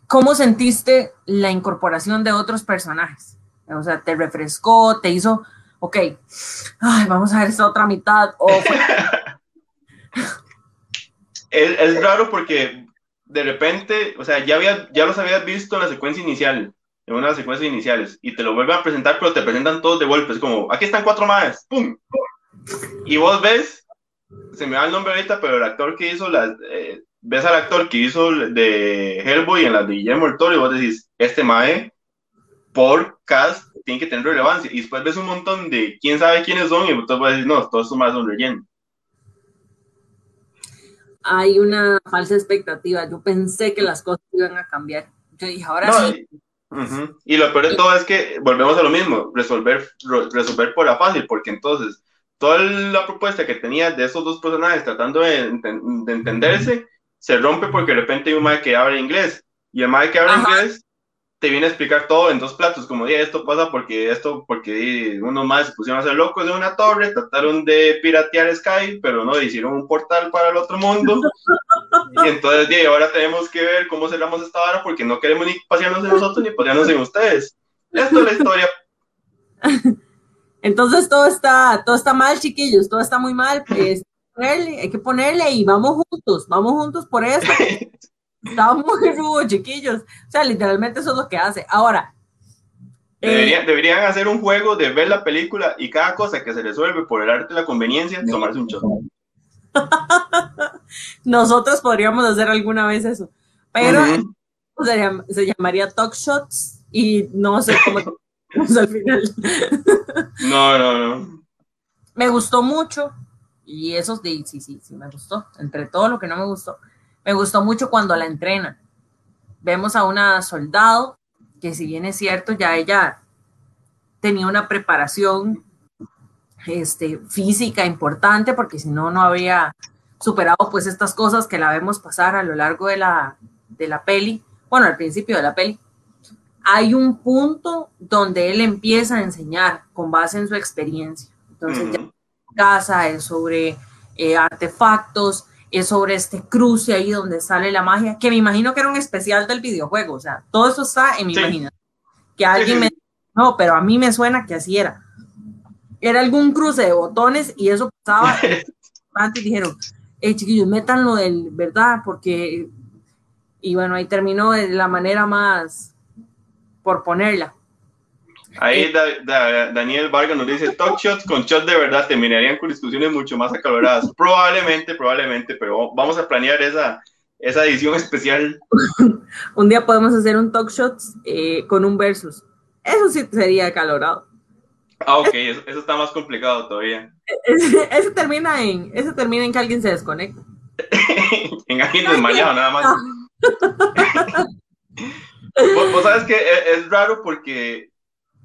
¿Cómo 0.08 0.36
sentiste 0.36 1.12
la 1.26 1.52
incorporación 1.52 2.24
de 2.24 2.32
otros 2.32 2.64
personajes? 2.64 3.38
O 3.68 3.84
sea, 3.84 4.02
¿te 4.02 4.16
refrescó? 4.16 5.02
¿Te 5.02 5.10
hizo, 5.10 5.44
ok, 5.80 5.98
ay, 6.80 7.06
vamos 7.08 7.34
a 7.34 7.40
ver 7.40 7.50
esta 7.50 7.68
otra 7.68 7.86
mitad? 7.86 8.36
Es, 11.52 12.02
raro 12.02 12.30
porque 12.30 12.86
de 13.36 13.44
repente, 13.44 14.16
o 14.18 14.24
sea, 14.24 14.44
ya, 14.46 14.56
había, 14.56 14.90
ya 14.94 15.06
los 15.06 15.18
habías 15.18 15.44
visto 15.44 15.76
en 15.76 15.82
la 15.82 15.90
secuencia 15.90 16.24
inicial, 16.24 16.74
en 17.06 17.14
una 17.14 17.28
de 17.28 17.32
las 17.32 17.38
secuencias 17.38 17.70
iniciales, 17.70 18.18
y 18.22 18.34
te 18.34 18.44
lo 18.44 18.56
vuelven 18.56 18.78
a 18.78 18.82
presentar, 18.82 19.18
pero 19.20 19.34
te 19.34 19.42
presentan 19.42 19.82
todos 19.82 20.00
de 20.00 20.06
golpe. 20.06 20.32
Es 20.32 20.40
como, 20.40 20.72
aquí 20.72 20.86
están 20.86 21.04
cuatro 21.04 21.26
más, 21.28 21.66
¡pum! 21.68 21.98
Y 23.06 23.18
vos 23.18 23.42
ves, 23.42 23.86
se 24.54 24.66
me 24.66 24.78
va 24.78 24.86
el 24.86 24.94
nombre 24.94 25.14
ahorita, 25.14 25.42
pero 25.42 25.58
el 25.58 25.64
actor 25.64 25.98
que 25.98 26.14
hizo 26.14 26.30
las, 26.30 26.52
eh, 26.72 27.02
ves 27.20 27.44
al 27.44 27.56
actor 27.56 27.90
que 27.90 27.98
hizo 27.98 28.32
de 28.32 29.20
Hellboy 29.20 29.66
en 29.66 29.74
la 29.74 29.84
de 29.84 29.96
Guillermo 29.96 30.28
del 30.28 30.38
Toro 30.38 30.56
y 30.56 30.58
vos 30.58 30.74
decís, 30.74 31.10
este 31.18 31.44
mae 31.44 31.92
por 32.72 33.20
cast 33.26 33.68
tiene 33.84 34.00
que 34.00 34.08
tener 34.08 34.26
relevancia. 34.26 34.72
Y 34.72 34.80
después 34.80 35.04
ves 35.04 35.18
un 35.18 35.26
montón 35.26 35.70
de 35.70 35.98
quién 36.00 36.20
sabe 36.20 36.44
quiénes 36.44 36.70
son 36.70 36.88
y 36.88 36.92
entonces 36.92 37.20
vas 37.20 37.34
a 37.34 37.36
decir, 37.36 37.48
no, 37.48 37.68
todos 37.68 37.88
estos 37.88 37.98
más 37.98 38.14
son 38.14 38.30
relleno. 38.30 38.66
Hay 41.26 41.60
una 41.60 41.98
falsa 42.10 42.36
expectativa. 42.36 43.10
Yo 43.10 43.22
pensé 43.22 43.74
que 43.74 43.82
las 43.82 44.04
cosas 44.04 44.26
iban 44.32 44.58
a 44.58 44.68
cambiar. 44.68 45.08
Yo 45.38 45.48
dije, 45.48 45.64
ahora 45.66 45.88
no, 45.88 46.12
sí. 46.12 46.28
Uh 46.70 46.78
-huh. 46.78 47.18
Y 47.26 47.38
lo 47.38 47.52
peor 47.54 47.70
de 47.70 47.76
todo 47.76 47.96
es 47.96 48.04
que 48.04 48.40
volvemos 48.42 48.78
a 48.78 48.84
lo 48.84 48.90
mismo, 48.90 49.32
resolver, 49.36 49.88
resolver 50.34 50.74
por 50.74 50.86
la 50.86 50.98
fácil, 50.98 51.26
porque 51.28 51.52
entonces 51.52 52.04
toda 52.38 52.60
la 52.60 53.06
propuesta 53.06 53.46
que 53.46 53.56
tenía 53.56 53.92
de 53.92 54.06
esos 54.06 54.24
dos 54.24 54.40
personajes 54.40 54.84
tratando 54.84 55.22
de, 55.22 55.52
de 55.52 56.14
entenderse 56.14 56.86
se 57.18 57.38
rompe 57.38 57.68
porque 57.68 57.94
de 57.94 58.02
repente 58.02 58.30
hay 58.30 58.36
un 58.36 58.44
mae 58.44 58.62
que 58.62 58.76
habla 58.76 59.00
inglés 59.00 59.44
y 59.72 59.82
el 59.82 59.90
mae 59.90 60.12
que 60.12 60.20
habla 60.20 60.34
Ajá. 60.36 60.62
inglés 60.62 60.85
te 61.40 61.50
viene 61.50 61.66
a 61.66 61.70
explicar 61.70 62.08
todo 62.08 62.32
en 62.32 62.40
dos 62.40 62.54
platos, 62.54 62.86
como 62.86 63.06
dije, 63.06 63.22
esto 63.22 63.46
pasa 63.46 63.70
porque 63.70 64.10
esto, 64.10 64.46
porque 64.48 65.20
unos 65.22 65.46
más 65.46 65.68
se 65.68 65.74
pusieron 65.74 66.00
a 66.00 66.04
hacer 66.04 66.16
locos 66.16 66.46
de 66.46 66.52
una 66.52 66.76
torre, 66.76 67.12
trataron 67.12 67.66
de 67.66 68.00
piratear 68.02 68.56
Skype, 68.56 69.00
pero 69.02 69.26
no, 69.26 69.40
hicieron 69.42 69.74
un 69.74 69.88
portal 69.88 70.32
para 70.32 70.50
el 70.50 70.58
otro 70.58 70.78
mundo, 70.78 71.22
y 72.24 72.28
entonces, 72.28 72.70
dije, 72.70 72.88
ahora 72.88 73.12
tenemos 73.12 73.50
que 73.50 73.62
ver 73.62 73.88
cómo 73.88 74.08
cerramos 74.08 74.42
esta 74.42 74.60
vara, 74.60 74.84
porque 74.84 75.04
no 75.04 75.20
queremos 75.20 75.46
ni 75.46 75.56
pasearnos 75.68 76.04
en 76.04 76.12
nosotros, 76.12 76.44
ni 76.44 76.52
pasearnos 76.52 76.90
en 76.90 77.00
ustedes. 77.00 77.56
Esto 77.92 78.20
es 78.20 78.26
la 78.26 78.32
historia. 78.34 78.70
Entonces 80.62 81.08
todo 81.08 81.28
está, 81.28 81.84
todo 81.86 81.96
está 81.96 82.14
mal, 82.14 82.40
chiquillos, 82.40 82.90
todo 82.90 83.00
está 83.00 83.20
muy 83.20 83.34
mal, 83.36 83.64
pues 83.68 84.02
hay 84.36 84.90
que 84.90 85.00
ponerle 85.00 85.50
y 85.52 85.64
vamos 85.64 86.04
juntos, 86.10 86.48
vamos 86.48 86.74
juntos 86.74 87.06
por 87.06 87.24
eso. 87.24 87.48
Estamos 88.46 88.86
muy 88.86 89.12
rudos, 89.16 89.48
chiquillos. 89.48 90.02
O 90.02 90.32
sea, 90.32 90.44
literalmente 90.44 91.00
eso 91.00 91.12
es 91.12 91.18
lo 91.18 91.28
que 91.28 91.38
hace. 91.38 91.66
Ahora. 91.70 92.14
Deberían, 93.20 93.64
eh, 93.64 93.66
deberían 93.66 94.04
hacer 94.04 94.28
un 94.28 94.40
juego 94.40 94.76
de 94.76 94.92
ver 94.92 95.08
la 95.08 95.24
película 95.24 95.76
y 95.80 95.90
cada 95.90 96.14
cosa 96.16 96.44
que 96.44 96.54
se 96.54 96.62
resuelve 96.62 97.06
por 97.06 97.24
el 97.24 97.30
arte 97.30 97.54
de 97.54 97.60
la 97.60 97.66
conveniencia, 97.66 98.24
tomarse 98.26 98.60
un 98.60 98.68
shot. 98.68 98.84
Nosotros 101.24 101.82
podríamos 101.82 102.24
hacer 102.26 102.48
alguna 102.50 102.86
vez 102.86 103.04
eso. 103.04 103.30
Pero 103.72 104.02
uh 104.02 104.06
-huh. 104.06 105.26
se, 105.28 105.34
se, 105.34 105.46
llamaría 105.48 105.90
Talk 105.90 106.14
Shots 106.14 106.82
y 106.92 107.28
no 107.34 107.62
sé 107.62 107.76
cómo 107.84 108.00
al 108.80 108.88
final. 108.88 109.24
No, 110.50 110.78
no, 110.78 111.18
no. 111.18 111.44
Me 112.14 112.30
gustó 112.30 112.62
mucho 112.62 113.12
y 113.66 113.94
eso 113.94 114.16
sí, 114.18 114.44
sí, 114.46 114.62
sí, 114.62 114.80
sí, 114.82 114.96
me 114.96 115.10
gustó. 115.10 115.46
Entre 115.60 115.88
todo 115.88 116.08
lo 116.08 116.20
que 116.20 116.28
no 116.28 116.38
me 116.38 116.46
gustó, 116.46 116.78
me 117.26 117.34
gustó 117.34 117.64
mucho 117.64 117.90
cuando 117.90 118.16
la 118.16 118.26
entrenan. 118.26 118.78
Vemos 119.62 119.96
a 119.96 120.04
una 120.04 120.42
soldado 120.44 121.18
que 121.60 121.74
si 121.74 121.88
bien 121.88 122.06
es 122.06 122.16
cierto, 122.16 122.54
ya 122.54 122.76
ella 122.76 123.22
tenía 124.20 124.48
una 124.48 124.68
preparación 124.68 125.64
este, 126.68 127.20
física 127.30 127.86
importante, 127.86 128.54
porque 128.54 128.80
si 128.80 128.90
no, 128.90 129.10
no 129.12 129.22
habría 129.22 129.76
superado 130.20 130.70
pues 130.72 130.88
estas 130.88 131.14
cosas 131.14 131.48
que 131.48 131.58
la 131.58 131.72
vemos 131.72 132.00
pasar 132.00 132.36
a 132.36 132.44
lo 132.44 132.56
largo 132.56 132.88
de 132.88 132.98
la, 132.98 133.38
de 133.70 133.88
la 133.88 134.04
peli, 134.04 134.44
bueno, 134.70 134.86
al 134.86 134.98
principio 134.98 135.36
de 135.36 135.44
la 135.44 135.56
peli. 135.56 135.80
Hay 136.64 136.94
un 136.94 137.18
punto 137.18 137.90
donde 138.00 138.52
él 138.52 138.62
empieza 138.62 139.16
a 139.16 139.24
enseñar 139.24 139.84
con 139.94 140.10
base 140.10 140.40
en 140.40 140.48
su 140.48 140.56
experiencia. 140.56 141.32
Entonces, 141.50 141.92
ya 141.92 142.10
casa, 142.56 143.08
es 143.10 143.24
sobre 143.24 143.78
eh, 144.16 144.38
artefactos, 144.38 145.46
es 145.80 145.88
sobre 145.88 146.16
este 146.16 146.42
cruce 146.42 146.94
ahí 146.94 147.12
donde 147.12 147.42
sale 147.42 147.72
la 147.72 147.82
magia, 147.82 148.18
que 148.18 148.30
me 148.30 148.36
imagino 148.36 148.74
que 148.74 148.80
era 148.80 148.90
un 148.90 148.96
especial 148.96 149.48
del 149.48 149.62
videojuego, 149.62 150.14
o 150.14 150.20
sea, 150.20 150.44
todo 150.52 150.70
eso 150.70 150.84
está 150.84 151.18
en 151.18 151.28
mi 151.28 151.34
sí. 151.34 151.40
imaginación. 151.40 151.80
Que 152.38 152.46
alguien 152.46 152.80
me... 152.80 152.90
No, 153.34 153.58
pero 153.58 153.76
a 153.76 153.82
mí 153.82 153.98
me 153.98 154.14
suena 154.14 154.46
que 154.46 154.56
así 154.56 154.78
era. 154.78 155.04
Era 156.00 156.22
algún 156.22 156.54
cruce 156.54 156.84
de 156.84 156.94
botones 156.94 157.54
y 157.58 157.70
eso 157.70 157.90
pasaba. 158.04 158.38
antes 159.14 159.44
dijeron, 159.44 159.78
hey, 160.22 160.36
chiquillos, 160.36 160.68
métanlo 160.68 161.16
del, 161.16 161.50
¿verdad? 161.52 162.02
Porque... 162.04 162.70
Y 163.62 163.76
bueno, 163.76 163.96
ahí 163.96 164.06
terminó 164.06 164.52
de 164.52 164.70
la 164.70 164.88
manera 164.88 165.26
más 165.26 165.96
por 166.84 167.04
ponerla. 167.04 167.56
Ahí 168.60 168.92
da, 168.92 169.06
da, 169.24 169.72
Daniel 169.72 170.10
Vargas 170.10 170.38
nos 170.38 170.48
dice, 170.48 170.72
talk 170.72 170.98
shots 170.98 171.26
con 171.26 171.44
shots 171.44 171.66
de 171.66 171.78
verdad 171.78 172.08
terminarían 172.08 172.58
con 172.58 172.70
discusiones 172.70 173.12
mucho 173.12 173.38
más 173.38 173.54
acaloradas. 173.54 174.12
Probablemente, 174.16 174.96
probablemente, 174.96 175.56
pero 175.56 175.94
vamos 175.94 176.18
a 176.18 176.28
planear 176.28 176.62
esa, 176.62 177.02
esa 177.40 177.66
edición 177.66 177.96
especial. 177.96 178.60
un 179.56 179.70
día 179.70 179.86
podemos 179.86 180.14
hacer 180.14 180.38
un 180.38 180.52
talk 180.52 180.70
shots 180.70 181.16
eh, 181.26 181.66
con 181.68 181.84
un 181.84 181.98
versus. 181.98 182.44
Eso 182.84 183.10
sí 183.10 183.28
sería 183.32 183.68
acalorado. 183.68 184.28
Ah, 185.06 185.18
ok, 185.18 185.30
eso, 185.34 185.62
eso 185.68 185.80
está 185.80 185.98
más 185.98 186.12
complicado 186.12 186.68
todavía. 186.68 187.12
Ese, 187.46 187.90
ese, 187.92 188.12
termina 188.12 188.62
en, 188.62 188.92
ese 188.94 189.12
termina 189.12 189.44
en 189.44 189.52
que 189.52 189.58
alguien 189.58 189.82
se 189.82 189.90
desconecta. 189.90 190.42
en 191.68 191.82
alguien 191.82 192.06
desmayado, 192.08 192.54
nada 192.54 192.70
más. 192.70 192.86
vos, 195.56 195.92
vos 195.92 196.04
sabes 196.04 196.24
que 196.26 196.36
es, 196.36 196.78
es 196.78 196.90
raro 196.90 197.24
porque 197.24 197.90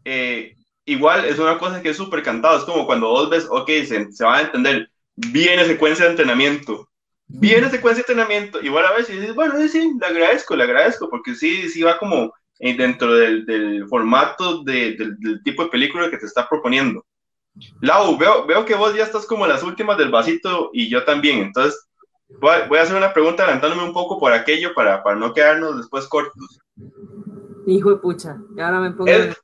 eh, 0.04 0.56
igual 0.84 1.24
es 1.24 1.38
una 1.38 1.58
cosa 1.58 1.82
que 1.82 1.90
es 1.90 1.96
súper 1.96 2.22
cantado, 2.22 2.58
es 2.58 2.64
como 2.64 2.86
cuando 2.86 3.08
vos 3.08 3.30
ves, 3.30 3.46
ok, 3.48 3.68
se, 3.86 4.12
se 4.12 4.24
va 4.24 4.38
a 4.38 4.42
entender, 4.42 4.90
viene 5.14 5.64
secuencia 5.64 6.04
de 6.04 6.12
entrenamiento, 6.12 6.88
viene 7.26 7.70
secuencia 7.70 8.04
de 8.04 8.12
entrenamiento, 8.12 8.60
igual 8.62 8.86
a 8.86 8.92
veces 8.92 9.20
dices, 9.20 9.34
bueno, 9.34 9.54
sí, 9.68 9.92
le 10.00 10.06
agradezco, 10.06 10.56
le 10.56 10.64
agradezco, 10.64 11.08
porque 11.08 11.34
sí, 11.34 11.68
sí 11.68 11.82
va 11.82 11.98
como 11.98 12.32
dentro 12.58 13.14
del, 13.14 13.46
del 13.46 13.88
formato 13.88 14.62
de, 14.64 14.96
del, 14.96 15.18
del, 15.18 15.42
tipo 15.42 15.64
de 15.64 15.70
película 15.70 16.10
que 16.10 16.18
te 16.18 16.26
está 16.26 16.48
proponiendo. 16.48 17.04
Lau, 17.80 18.16
veo, 18.16 18.46
veo 18.46 18.64
que 18.64 18.74
vos 18.74 18.94
ya 18.94 19.04
estás 19.04 19.26
como 19.26 19.46
las 19.46 19.62
últimas 19.62 19.96
del 19.96 20.10
vasito 20.10 20.70
y 20.72 20.88
yo 20.88 21.04
también, 21.04 21.38
entonces 21.38 21.88
voy 22.40 22.50
a, 22.50 22.66
voy 22.68 22.78
a 22.78 22.82
hacer 22.82 22.96
una 22.96 23.12
pregunta 23.12 23.42
adelantándome 23.42 23.84
un 23.84 23.92
poco 23.92 24.18
por 24.18 24.32
aquello 24.32 24.74
para, 24.74 25.02
para 25.02 25.16
no 25.16 25.32
quedarnos 25.32 25.78
después 25.78 26.06
cortos. 26.06 26.60
Hijo 27.66 27.90
de 27.90 27.96
pucha, 27.96 28.38
ahora 28.58 28.80
me 28.80 28.90
pongo... 28.90 29.10
Es, 29.10 29.36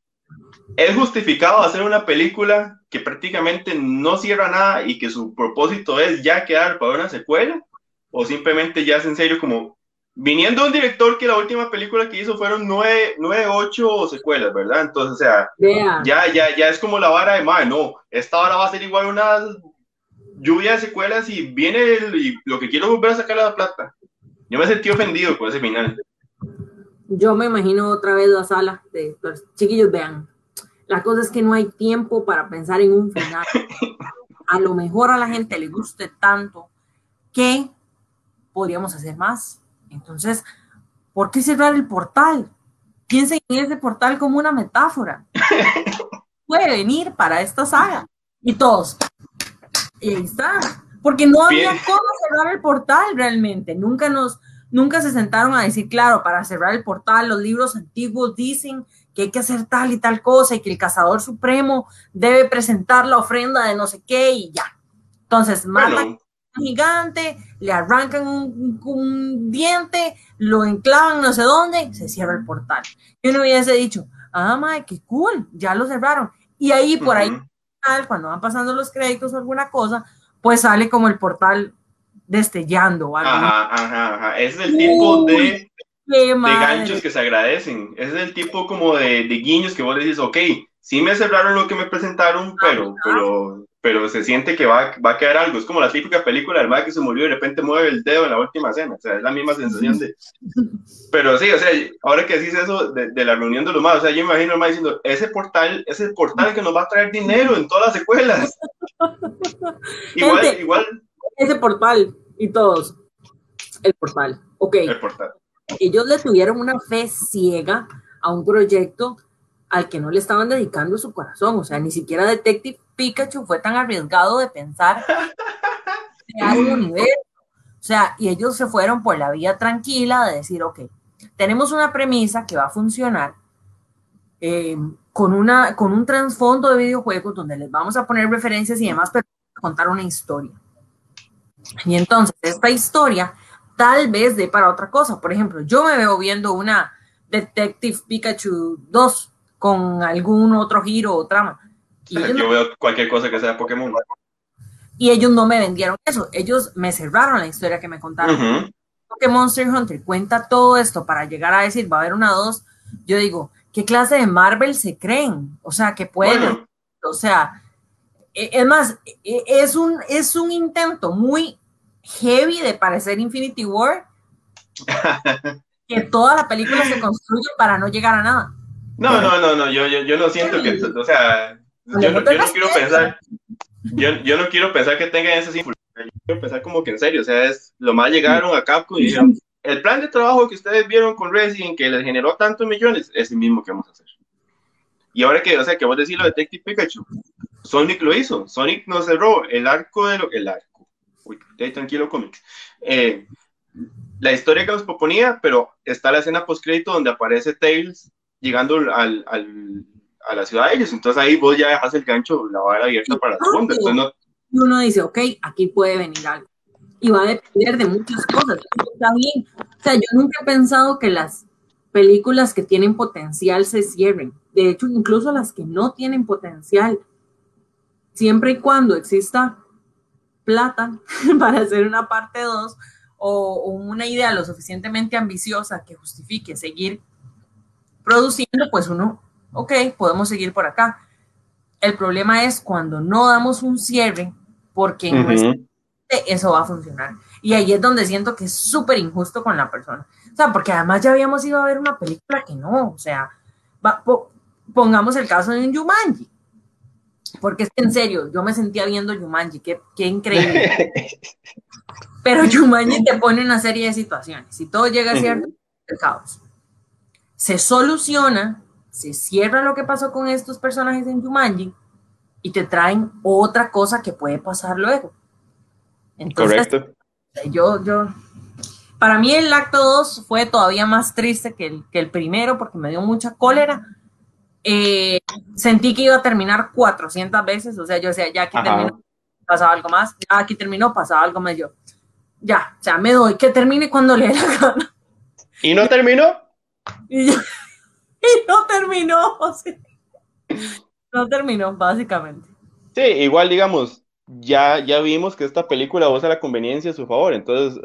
es 0.76 0.94
justificado 0.94 1.58
hacer 1.60 1.82
una 1.82 2.04
película 2.04 2.80
que 2.90 3.00
prácticamente 3.00 3.74
no 3.74 4.16
cierra 4.16 4.48
nada 4.48 4.86
y 4.86 4.98
que 4.98 5.10
su 5.10 5.34
propósito 5.34 6.00
es 6.00 6.22
ya 6.22 6.44
quedar 6.44 6.78
para 6.78 6.94
una 6.94 7.08
secuela 7.08 7.60
o 8.10 8.24
simplemente 8.24 8.84
ya 8.84 8.96
es 8.96 9.04
en 9.04 9.16
serio 9.16 9.38
como 9.38 9.76
viniendo 10.14 10.64
un 10.64 10.72
director 10.72 11.18
que 11.18 11.26
la 11.26 11.36
última 11.36 11.70
película 11.70 12.08
que 12.08 12.20
hizo 12.20 12.38
fueron 12.38 12.66
nueve, 12.66 13.14
nueve 13.18 13.46
ocho 13.48 14.08
secuelas, 14.08 14.52
¿verdad? 14.54 14.82
Entonces, 14.82 15.12
o 15.12 15.16
sea, 15.16 15.50
yeah. 15.58 16.02
ya, 16.04 16.32
ya, 16.32 16.56
ya 16.56 16.68
es 16.68 16.78
como 16.78 16.98
la 16.98 17.10
vara 17.10 17.34
de 17.34 17.44
madre, 17.44 17.66
no, 17.66 17.94
esta 18.10 18.38
vara 18.38 18.56
va 18.56 18.66
a 18.66 18.70
ser 18.70 18.82
igual 18.82 19.06
una 19.06 19.46
lluvia 20.38 20.72
de 20.72 20.78
secuelas 20.78 21.28
y 21.28 21.42
viene 21.42 21.78
el, 21.78 22.16
y 22.16 22.34
lo 22.46 22.58
que 22.58 22.68
quiero 22.68 22.88
volver 22.88 23.12
a 23.12 23.16
sacar 23.16 23.36
la 23.36 23.54
plata. 23.54 23.94
Yo 24.48 24.58
me 24.58 24.66
sentí 24.66 24.88
ofendido 24.90 25.36
con 25.36 25.48
ese 25.48 25.60
final. 25.60 26.00
Yo 27.08 27.34
me 27.34 27.46
imagino 27.46 27.88
otra 27.88 28.14
vez 28.14 28.28
la 28.28 28.44
sala 28.44 28.82
de 28.92 29.16
los 29.22 29.44
chiquillos 29.54 29.90
vean 29.90 30.28
la 30.86 31.02
cosa 31.02 31.22
es 31.22 31.30
que 31.30 31.42
no 31.42 31.52
hay 31.52 31.66
tiempo 31.66 32.24
para 32.24 32.48
pensar 32.48 32.80
en 32.80 32.92
un 32.92 33.12
final. 33.12 33.44
a 34.48 34.60
lo 34.60 34.74
mejor 34.74 35.10
a 35.10 35.18
la 35.18 35.26
gente 35.26 35.58
le 35.58 35.68
guste 35.68 36.10
tanto 36.20 36.68
que 37.32 37.70
podríamos 38.52 38.94
hacer 38.94 39.16
más. 39.16 39.60
Entonces, 39.90 40.44
¿por 41.12 41.30
qué 41.30 41.42
cerrar 41.42 41.74
el 41.74 41.86
portal? 41.86 42.50
Piensen 43.06 43.40
en 43.48 43.64
ese 43.64 43.76
portal 43.76 44.18
como 44.18 44.38
una 44.38 44.52
metáfora. 44.52 45.24
Puede 46.46 46.70
venir 46.70 47.12
para 47.14 47.40
esta 47.40 47.66
saga. 47.66 48.06
Y 48.40 48.54
todos. 48.54 48.96
Y 50.00 50.14
ahí 50.14 50.24
está. 50.24 50.60
Porque 51.02 51.26
no 51.26 51.42
había 51.42 51.70
cómo 51.84 51.98
cerrar 52.28 52.54
el 52.54 52.60
portal 52.60 53.16
realmente. 53.16 53.74
Nunca 53.74 54.08
nos, 54.08 54.38
nunca 54.76 55.00
se 55.00 55.10
sentaron 55.10 55.54
a 55.54 55.62
decir, 55.62 55.88
claro, 55.88 56.22
para 56.22 56.44
cerrar 56.44 56.74
el 56.74 56.84
portal, 56.84 57.30
los 57.30 57.40
libros 57.40 57.76
antiguos 57.76 58.36
dicen 58.36 58.84
que 59.14 59.22
hay 59.22 59.30
que 59.30 59.38
hacer 59.38 59.64
tal 59.64 59.90
y 59.90 59.96
tal 59.98 60.20
cosa 60.20 60.54
y 60.54 60.60
que 60.60 60.70
el 60.70 60.76
cazador 60.76 61.22
supremo 61.22 61.88
debe 62.12 62.46
presentar 62.46 63.06
la 63.06 63.16
ofrenda 63.16 63.64
de 63.64 63.74
no 63.74 63.86
sé 63.86 64.02
qué 64.06 64.32
y 64.32 64.52
ya. 64.52 64.78
Entonces, 65.22 65.64
matan 65.64 66.08
un 66.08 66.18
gigante, 66.62 67.38
le 67.58 67.72
arrancan 67.72 68.28
un, 68.28 69.50
diente, 69.50 70.14
lo 70.36 70.62
enclavan 70.62 71.22
no 71.22 71.32
sé 71.32 71.44
dónde, 71.44 71.94
se 71.94 72.10
cierra 72.10 72.34
el 72.34 72.44
portal. 72.44 72.82
Yo 73.22 73.32
no 73.32 73.40
hubiese 73.40 73.72
dicho, 73.72 74.06
ah, 74.30 74.58
madre, 74.58 74.84
qué 74.86 75.00
cool, 75.06 75.48
ya 75.54 75.74
lo 75.74 75.86
cerraron. 75.86 76.30
Y 76.58 76.72
ahí, 76.72 76.98
por 76.98 77.16
ahí, 77.16 77.30
cuando 78.06 78.28
van 78.28 78.42
pasando 78.42 78.74
los 78.74 78.92
créditos 78.92 79.32
o 79.32 79.38
alguna 79.38 79.70
cosa, 79.70 80.04
pues 80.42 80.60
sale 80.60 80.90
como 80.90 81.08
el 81.08 81.18
portal 81.18 81.72
destellando. 82.26 83.16
Ajá, 83.16 83.68
ajá, 83.72 84.14
ajá. 84.14 84.38
Es 84.38 84.58
el 84.58 84.76
tipo 84.76 85.24
de 85.24 85.70
de 86.06 86.34
ganchos 86.34 87.02
que 87.02 87.10
se 87.10 87.18
agradecen. 87.18 87.94
Es 87.96 88.12
el 88.14 88.32
tipo 88.32 88.66
como 88.66 88.96
de, 88.96 89.24
de, 89.24 89.34
guiños 89.36 89.74
que 89.74 89.82
vos 89.82 89.96
decís, 89.96 90.18
ok, 90.18 90.38
sí 90.80 91.02
me 91.02 91.14
cerraron 91.14 91.54
lo 91.54 91.66
que 91.66 91.74
me 91.74 91.86
presentaron, 91.86 92.54
pero, 92.60 92.94
pero, 93.02 93.66
pero 93.80 94.08
se 94.08 94.22
siente 94.22 94.54
que 94.54 94.66
va, 94.66 94.94
va 95.04 95.12
a 95.12 95.18
quedar 95.18 95.36
algo. 95.36 95.58
Es 95.58 95.64
como 95.64 95.80
la 95.80 95.90
típica 95.90 96.24
película 96.24 96.62
del 96.62 96.84
que 96.84 96.92
se 96.92 97.00
murió 97.00 97.24
y 97.24 97.28
de 97.28 97.34
repente 97.34 97.60
mueve 97.60 97.88
el 97.88 98.04
dedo 98.04 98.24
en 98.24 98.30
la 98.30 98.38
última 98.38 98.70
escena. 98.70 98.94
O 98.94 99.00
sea, 99.00 99.16
es 99.16 99.22
la 99.22 99.32
misma 99.32 99.54
sensación 99.54 99.98
de... 99.98 100.14
Pero 101.10 101.36
sí, 101.38 101.50
o 101.50 101.58
sea, 101.58 101.70
ahora 102.02 102.24
que 102.24 102.38
decís 102.38 102.54
eso 102.54 102.92
de, 102.92 103.10
de 103.10 103.24
la 103.24 103.34
reunión 103.34 103.64
de 103.64 103.72
los 103.72 103.82
más, 103.82 103.98
o 103.98 104.00
sea, 104.02 104.10
yo 104.10 104.22
imagino 104.22 104.54
al 104.54 104.60
diciendo, 104.68 105.00
ese 105.02 105.28
portal 105.28 105.82
es 105.86 105.98
el 106.00 106.14
portal 106.14 106.54
que 106.54 106.62
nos 106.62 106.74
va 106.74 106.82
a 106.82 106.88
traer 106.88 107.10
dinero 107.10 107.56
en 107.56 107.66
todas 107.66 107.86
las 107.86 107.96
secuelas. 107.96 108.56
igual, 110.14 110.60
igual. 110.60 111.05
Ese 111.36 111.54
portal 111.56 112.16
y 112.38 112.48
todos. 112.48 112.94
El 113.82 113.94
portal. 113.94 114.40
Ok. 114.58 114.76
El 114.76 115.00
portal 115.00 115.32
ellos 115.80 116.06
le 116.06 116.18
tuvieron 116.18 116.60
una 116.60 116.78
fe 116.78 117.08
ciega 117.08 117.88
a 118.22 118.32
un 118.32 118.44
proyecto 118.44 119.16
al 119.68 119.88
que 119.88 120.00
no 120.00 120.10
le 120.10 120.18
estaban 120.18 120.48
dedicando 120.48 120.96
su 120.96 121.12
corazón. 121.12 121.58
O 121.58 121.64
sea, 121.64 121.78
ni 121.78 121.90
siquiera 121.90 122.24
Detective 122.24 122.78
Pikachu 122.94 123.44
fue 123.46 123.58
tan 123.58 123.74
arriesgado 123.76 124.38
de 124.38 124.48
pensar 124.48 125.04
crear 126.26 126.58
un 126.58 126.72
universo. 126.72 127.20
O 127.78 127.82
sea, 127.86 128.14
y 128.18 128.28
ellos 128.28 128.56
se 128.56 128.66
fueron 128.66 129.02
por 129.02 129.18
la 129.18 129.30
vía 129.30 129.58
tranquila 129.58 130.24
de 130.26 130.36
decir, 130.36 130.62
ok, 130.62 130.80
tenemos 131.36 131.72
una 131.72 131.92
premisa 131.92 132.46
que 132.46 132.56
va 132.56 132.66
a 132.66 132.70
funcionar 132.70 133.34
eh, 134.40 134.76
con, 135.12 135.32
una, 135.32 135.76
con 135.76 135.92
un 135.92 136.04
trasfondo 136.04 136.70
de 136.70 136.78
videojuegos 136.78 137.34
donde 137.34 137.56
les 137.56 137.70
vamos 137.70 137.96
a 137.96 138.06
poner 138.06 138.28
referencias 138.28 138.80
y 138.80 138.88
demás, 138.88 139.10
pero 139.12 139.26
contar 139.60 139.88
una 139.88 140.02
historia. 140.02 140.52
Y 141.85 141.96
entonces, 141.96 142.37
esta 142.42 142.70
historia 142.70 143.35
tal 143.76 144.11
vez 144.11 144.37
de 144.37 144.48
para 144.48 144.70
otra 144.70 144.90
cosa. 144.90 145.20
Por 145.20 145.33
ejemplo, 145.33 145.61
yo 145.61 145.85
me 145.85 145.96
veo 145.96 146.18
viendo 146.18 146.52
una 146.52 146.92
Detective 147.29 147.98
Pikachu 148.07 148.79
2 148.88 149.33
con 149.59 150.02
algún 150.02 150.55
otro 150.55 150.83
giro 150.83 151.14
o 151.14 151.26
trama. 151.26 151.61
yo 152.09 152.48
veo 152.48 152.68
cualquier 152.79 153.09
cosa 153.09 153.31
que 153.31 153.38
sea 153.38 153.57
Pokémon. 153.57 153.92
Y 154.98 155.11
ellos 155.11 155.31
no 155.31 155.46
me 155.46 155.59
vendieron 155.59 155.96
eso, 156.05 156.29
ellos 156.33 156.72
me 156.74 156.90
cerraron 156.90 157.40
la 157.40 157.46
historia 157.46 157.79
que 157.79 157.88
me 157.88 158.00
contaron. 158.00 158.72
Porque 159.07 159.29
Monster 159.29 159.68
Hunter 159.68 160.02
cuenta 160.02 160.48
todo 160.48 160.76
esto 160.79 161.05
para 161.05 161.26
llegar 161.26 161.52
a 161.55 161.62
decir, 161.62 161.90
va 161.90 161.98
a 161.98 162.00
haber 162.00 162.14
una 162.14 162.33
2. 162.33 162.64
Yo 163.07 163.18
digo, 163.18 163.50
¿qué 163.72 163.85
clase 163.85 164.16
de 164.16 164.26
Marvel 164.26 164.74
se 164.74 164.96
creen? 164.96 165.59
O 165.62 165.70
sea, 165.70 165.94
que 165.94 166.07
pueden. 166.07 166.66
O 167.02 167.12
sea, 167.12 167.62
es 168.37 168.66
más, 168.66 168.99
e, 169.25 169.42
es 169.46 169.75
un, 169.75 170.01
es 170.09 170.37
un 170.37 170.53
intento 170.53 171.12
muy 171.12 171.59
heavy 172.03 172.61
de 172.61 172.75
parecer 172.75 173.18
Infinity 173.18 173.64
War, 173.64 174.07
que 175.88 176.03
toda 176.03 176.37
la 176.37 176.49
película 176.49 176.85
se 176.85 177.01
construye 177.01 177.49
para 177.57 177.79
no 177.79 177.88
llegar 177.88 178.14
a 178.14 178.22
nada. 178.22 178.55
No, 178.99 179.20
no, 179.20 179.40
no, 179.40 179.57
no, 179.57 179.70
yo, 179.70 179.87
yo, 179.87 180.03
yo 180.03 180.16
no 180.16 180.29
siento 180.29 180.62
que, 180.62 180.83
o 180.83 181.05
sea, 181.05 181.59
yo, 181.85 182.11
no, 182.11 182.22
yo 182.25 182.38
no 182.38 182.44
quiero 182.53 182.68
pensar, 182.75 183.18
yo, 183.83 184.11
yo, 184.22 184.37
no 184.37 184.49
quiero 184.49 184.72
pensar 184.72 184.99
que 184.99 185.07
tengan 185.07 185.38
esas 185.38 185.55
influencias, 185.57 186.07
yo 186.07 186.20
quiero 186.25 186.40
pensar 186.40 186.62
como 186.62 186.85
que 186.85 186.92
en 186.92 186.99
serio, 186.99 187.20
o 187.20 187.25
sea, 187.25 187.44
es 187.44 187.75
lo 187.79 187.94
más 187.94 188.11
llegaron 188.11 188.57
a 188.57 188.64
Capcom 188.64 188.99
y 188.99 189.05
dijeron, 189.05 189.35
el 189.62 189.83
plan 189.83 190.01
de 190.01 190.09
trabajo 190.09 190.49
que 190.49 190.55
ustedes 190.55 190.87
vieron 190.87 191.14
con 191.14 191.33
Resident, 191.33 191.77
que 191.77 191.88
les 191.88 192.05
generó 192.05 192.37
tantos 192.37 192.66
millones, 192.66 193.11
es 193.14 193.31
el 193.31 193.38
mismo 193.38 193.64
que 193.64 193.72
vamos 193.72 193.88
a 193.88 193.92
hacer. 193.92 194.07
Y 195.12 195.22
ahora 195.22 195.42
que, 195.42 195.59
o 195.59 195.64
sea, 195.64 195.79
que 195.79 195.85
vos 195.85 195.96
decís 195.96 196.16
lo 196.16 196.25
de 196.25 196.31
Detective 196.31 196.62
Pikachu, 196.62 197.05
Sonic 197.66 198.00
lo 198.02 198.14
hizo, 198.14 198.48
Sonic 198.48 198.87
nos 198.87 199.07
cerró 199.07 199.44
el 199.48 199.66
arco 199.66 200.07
de 200.07 200.18
lo, 200.18 200.31
el 200.33 200.48
arco 200.48 200.88
uy, 201.24 201.38
tranquilo 201.72 202.09
cómics. 202.09 202.42
Eh, 202.81 203.26
la 204.20 204.33
historia 204.33 204.64
que 204.64 204.72
nos 204.72 204.83
proponía, 204.83 205.38
pero 205.42 205.70
está 205.85 206.11
la 206.11 206.18
escena 206.18 206.46
post 206.46 206.64
crédito 206.64 206.92
donde 206.92 207.11
aparece 207.11 207.55
Tails 207.55 208.11
llegando 208.40 208.76
al, 208.76 209.24
al, 209.26 209.85
a 210.26 210.35
la 210.35 210.46
ciudad 210.46 210.68
de 210.68 210.76
ellos. 210.76 210.92
Entonces 210.92 211.22
ahí 211.22 211.37
vos 211.37 211.57
ya 211.57 211.68
dejas 211.68 211.92
el 211.94 212.05
gancho, 212.05 212.48
la 212.50 212.61
vara 212.61 212.85
abierta 212.85 213.16
para 213.18 213.37
la 213.38 213.44
segunda. 213.44 213.74
Entonces 213.74 214.12
Y 214.50 214.59
uno 214.59 214.81
dice, 214.81 215.02
ok, 215.02 215.18
aquí 215.42 215.66
puede 215.66 215.98
venir 215.98 216.26
algo. 216.26 216.48
Y 217.00 217.11
va 217.11 217.22
a 217.22 217.26
depender 217.26 217.76
de 217.76 217.85
muchas 217.85 218.26
cosas. 218.26 218.59
Está 218.92 219.09
bien. 219.14 219.46
O 219.59 219.83
sea, 219.83 219.94
yo 219.94 220.00
nunca 220.14 220.38
he 220.40 220.44
pensado 220.46 220.98
que 220.98 221.11
las 221.11 221.44
películas 221.92 222.55
que 222.55 222.62
tienen 222.62 222.96
potencial 222.96 223.66
se 223.66 223.83
cierren. 223.83 224.33
De 224.55 224.70
hecho, 224.70 224.87
incluso 224.87 225.31
las 225.33 225.52
que 225.52 225.64
no 225.64 225.92
tienen 225.92 226.24
potencial, 226.24 226.98
siempre 228.16 228.52
y 228.52 228.59
cuando 228.59 228.96
exista 228.96 229.59
plata 230.44 230.92
para 231.38 231.61
hacer 231.61 231.87
una 231.87 232.09
parte 232.09 232.40
2 232.40 232.76
o, 233.18 233.70
una 233.70 234.07
idea 234.07 234.33
lo 234.33 234.44
suficientemente 234.44 235.16
ambiciosa 235.16 235.85
que 235.85 235.94
justifique 235.94 236.57
seguir 236.57 237.00
produciendo, 238.05 238.70
pues 238.70 238.88
uno, 238.88 239.22
ok, 239.52 239.72
podemos 239.96 240.29
seguir 240.29 240.52
por 240.52 240.66
acá. 240.66 241.00
El 241.81 241.96
problema 241.96 242.44
es 242.44 242.61
cuando 242.61 243.00
no 243.00 243.26
damos 243.26 243.62
un 243.62 243.79
cierre, 243.79 244.33
porque 244.72 245.11
eso 246.26 246.52
va 246.52 246.61
a 246.61 246.64
funcionar. 246.64 247.14
Y 247.42 247.55
ahí 247.55 247.72
es 247.72 247.81
donde 247.81 248.07
siento 248.07 248.37
que 248.37 248.44
es 248.44 248.55
súper 248.55 248.98
injusto 248.98 249.42
con 249.42 249.57
la 249.57 249.70
persona. 249.70 250.07
O 250.33 250.37
sea, 250.37 250.52
porque 250.52 250.72
además 250.72 251.02
ya 251.02 251.11
habíamos 251.11 251.44
ido 251.44 251.61
a 251.61 251.64
ver 251.64 251.79
una 251.79 251.98
película 251.98 252.44
que 252.46 252.55
no, 252.55 252.90
o 252.90 252.98
sea, 252.98 253.31
pongamos 254.72 255.16
el 255.16 255.26
caso 255.26 255.50
de 255.52 255.66
un 255.66 255.74
Jumanji. 255.74 256.29
Porque 257.46 257.62
es 257.62 257.70
que 257.70 257.85
en 257.85 257.92
serio, 257.92 258.28
yo 258.32 258.42
me 258.42 258.52
sentía 258.52 258.85
viendo 258.87 259.16
Jumanji, 259.16 259.61
qué, 259.61 259.80
qué 259.94 260.04
increíble. 260.04 260.92
Pero 262.24 262.42
Jumanji 262.52 263.04
te 263.04 263.18
pone 263.18 263.40
una 263.40 263.61
serie 263.61 263.87
de 263.87 263.92
situaciones. 263.92 264.52
Si 264.52 264.66
todo 264.66 264.88
llega 264.88 265.12
a 265.12 265.16
cierto, 265.16 265.46
el 265.87 265.96
caos. 265.96 266.40
Se 267.37 267.59
soluciona, 267.59 268.64
se 268.90 269.14
cierra 269.14 269.62
lo 269.62 269.76
que 269.76 269.85
pasó 269.85 270.11
con 270.11 270.26
estos 270.26 270.59
personajes 270.59 271.06
en 271.06 271.22
Jumanji 271.22 271.72
y 272.42 272.50
te 272.50 272.64
traen 272.64 273.12
otra 273.22 273.70
cosa 273.70 274.02
que 274.02 274.12
puede 274.12 274.38
pasar 274.38 274.76
luego. 274.76 275.12
Entonces, 276.18 276.66
Correcto. 276.66 276.94
Yo, 277.44 277.85
yo, 277.85 278.09
para 278.98 279.20
mí 279.20 279.32
el 279.32 279.52
acto 279.52 279.78
2 279.78 280.24
fue 280.26 280.46
todavía 280.46 280.85
más 280.85 281.14
triste 281.14 281.54
que 281.54 281.66
el, 281.66 281.85
que 281.92 282.00
el 282.00 282.11
primero 282.11 282.59
porque 282.59 282.76
me 282.76 282.90
dio 282.90 283.02
mucha 283.02 283.35
cólera 283.35 283.87
eh, 284.68 285.20
sentí 285.55 285.94
que 285.94 286.02
iba 286.02 286.16
a 286.16 286.22
terminar 286.22 286.72
400 286.74 287.44
veces, 287.44 287.79
o 287.79 287.87
sea, 287.87 287.98
yo 287.98 288.09
decía, 288.09 288.33
ya 288.33 288.42
aquí 288.42 288.59
terminó, 288.61 289.00
pasaba 289.46 289.72
algo 289.72 289.88
más, 289.88 290.16
ya 290.18 290.38
aquí 290.38 290.57
terminó, 290.57 290.92
pasaba 290.92 291.22
algo 291.22 291.40
más, 291.40 291.57
yo, 291.57 291.72
ya, 292.40 292.76
ya 292.83 292.98
me 292.98 293.12
doy, 293.12 293.37
que 293.37 293.50
termine 293.50 293.88
cuando 293.88 294.16
le 294.16 294.26
dé 294.26 294.35
la 294.35 294.59
gana. 294.59 294.96
¿Y 295.62 295.72
no 295.72 295.88
terminó? 295.88 296.24
Y, 297.09 297.26
no 298.48 298.66
terminó, 298.66 299.38
no 301.12 301.29
terminó, 301.29 301.76
básicamente. 301.76 302.48
Sí, 302.92 303.02
igual 303.02 303.48
digamos, 303.48 304.02
ya, 304.26 304.81
ya 304.81 304.98
vimos 304.98 305.37
que 305.37 305.44
esta 305.44 305.68
película 305.68 306.09
usa 306.09 306.29
la 306.29 306.40
conveniencia 306.40 306.90
a 306.90 306.94
su 306.94 307.07
favor, 307.07 307.35
entonces 307.35 307.81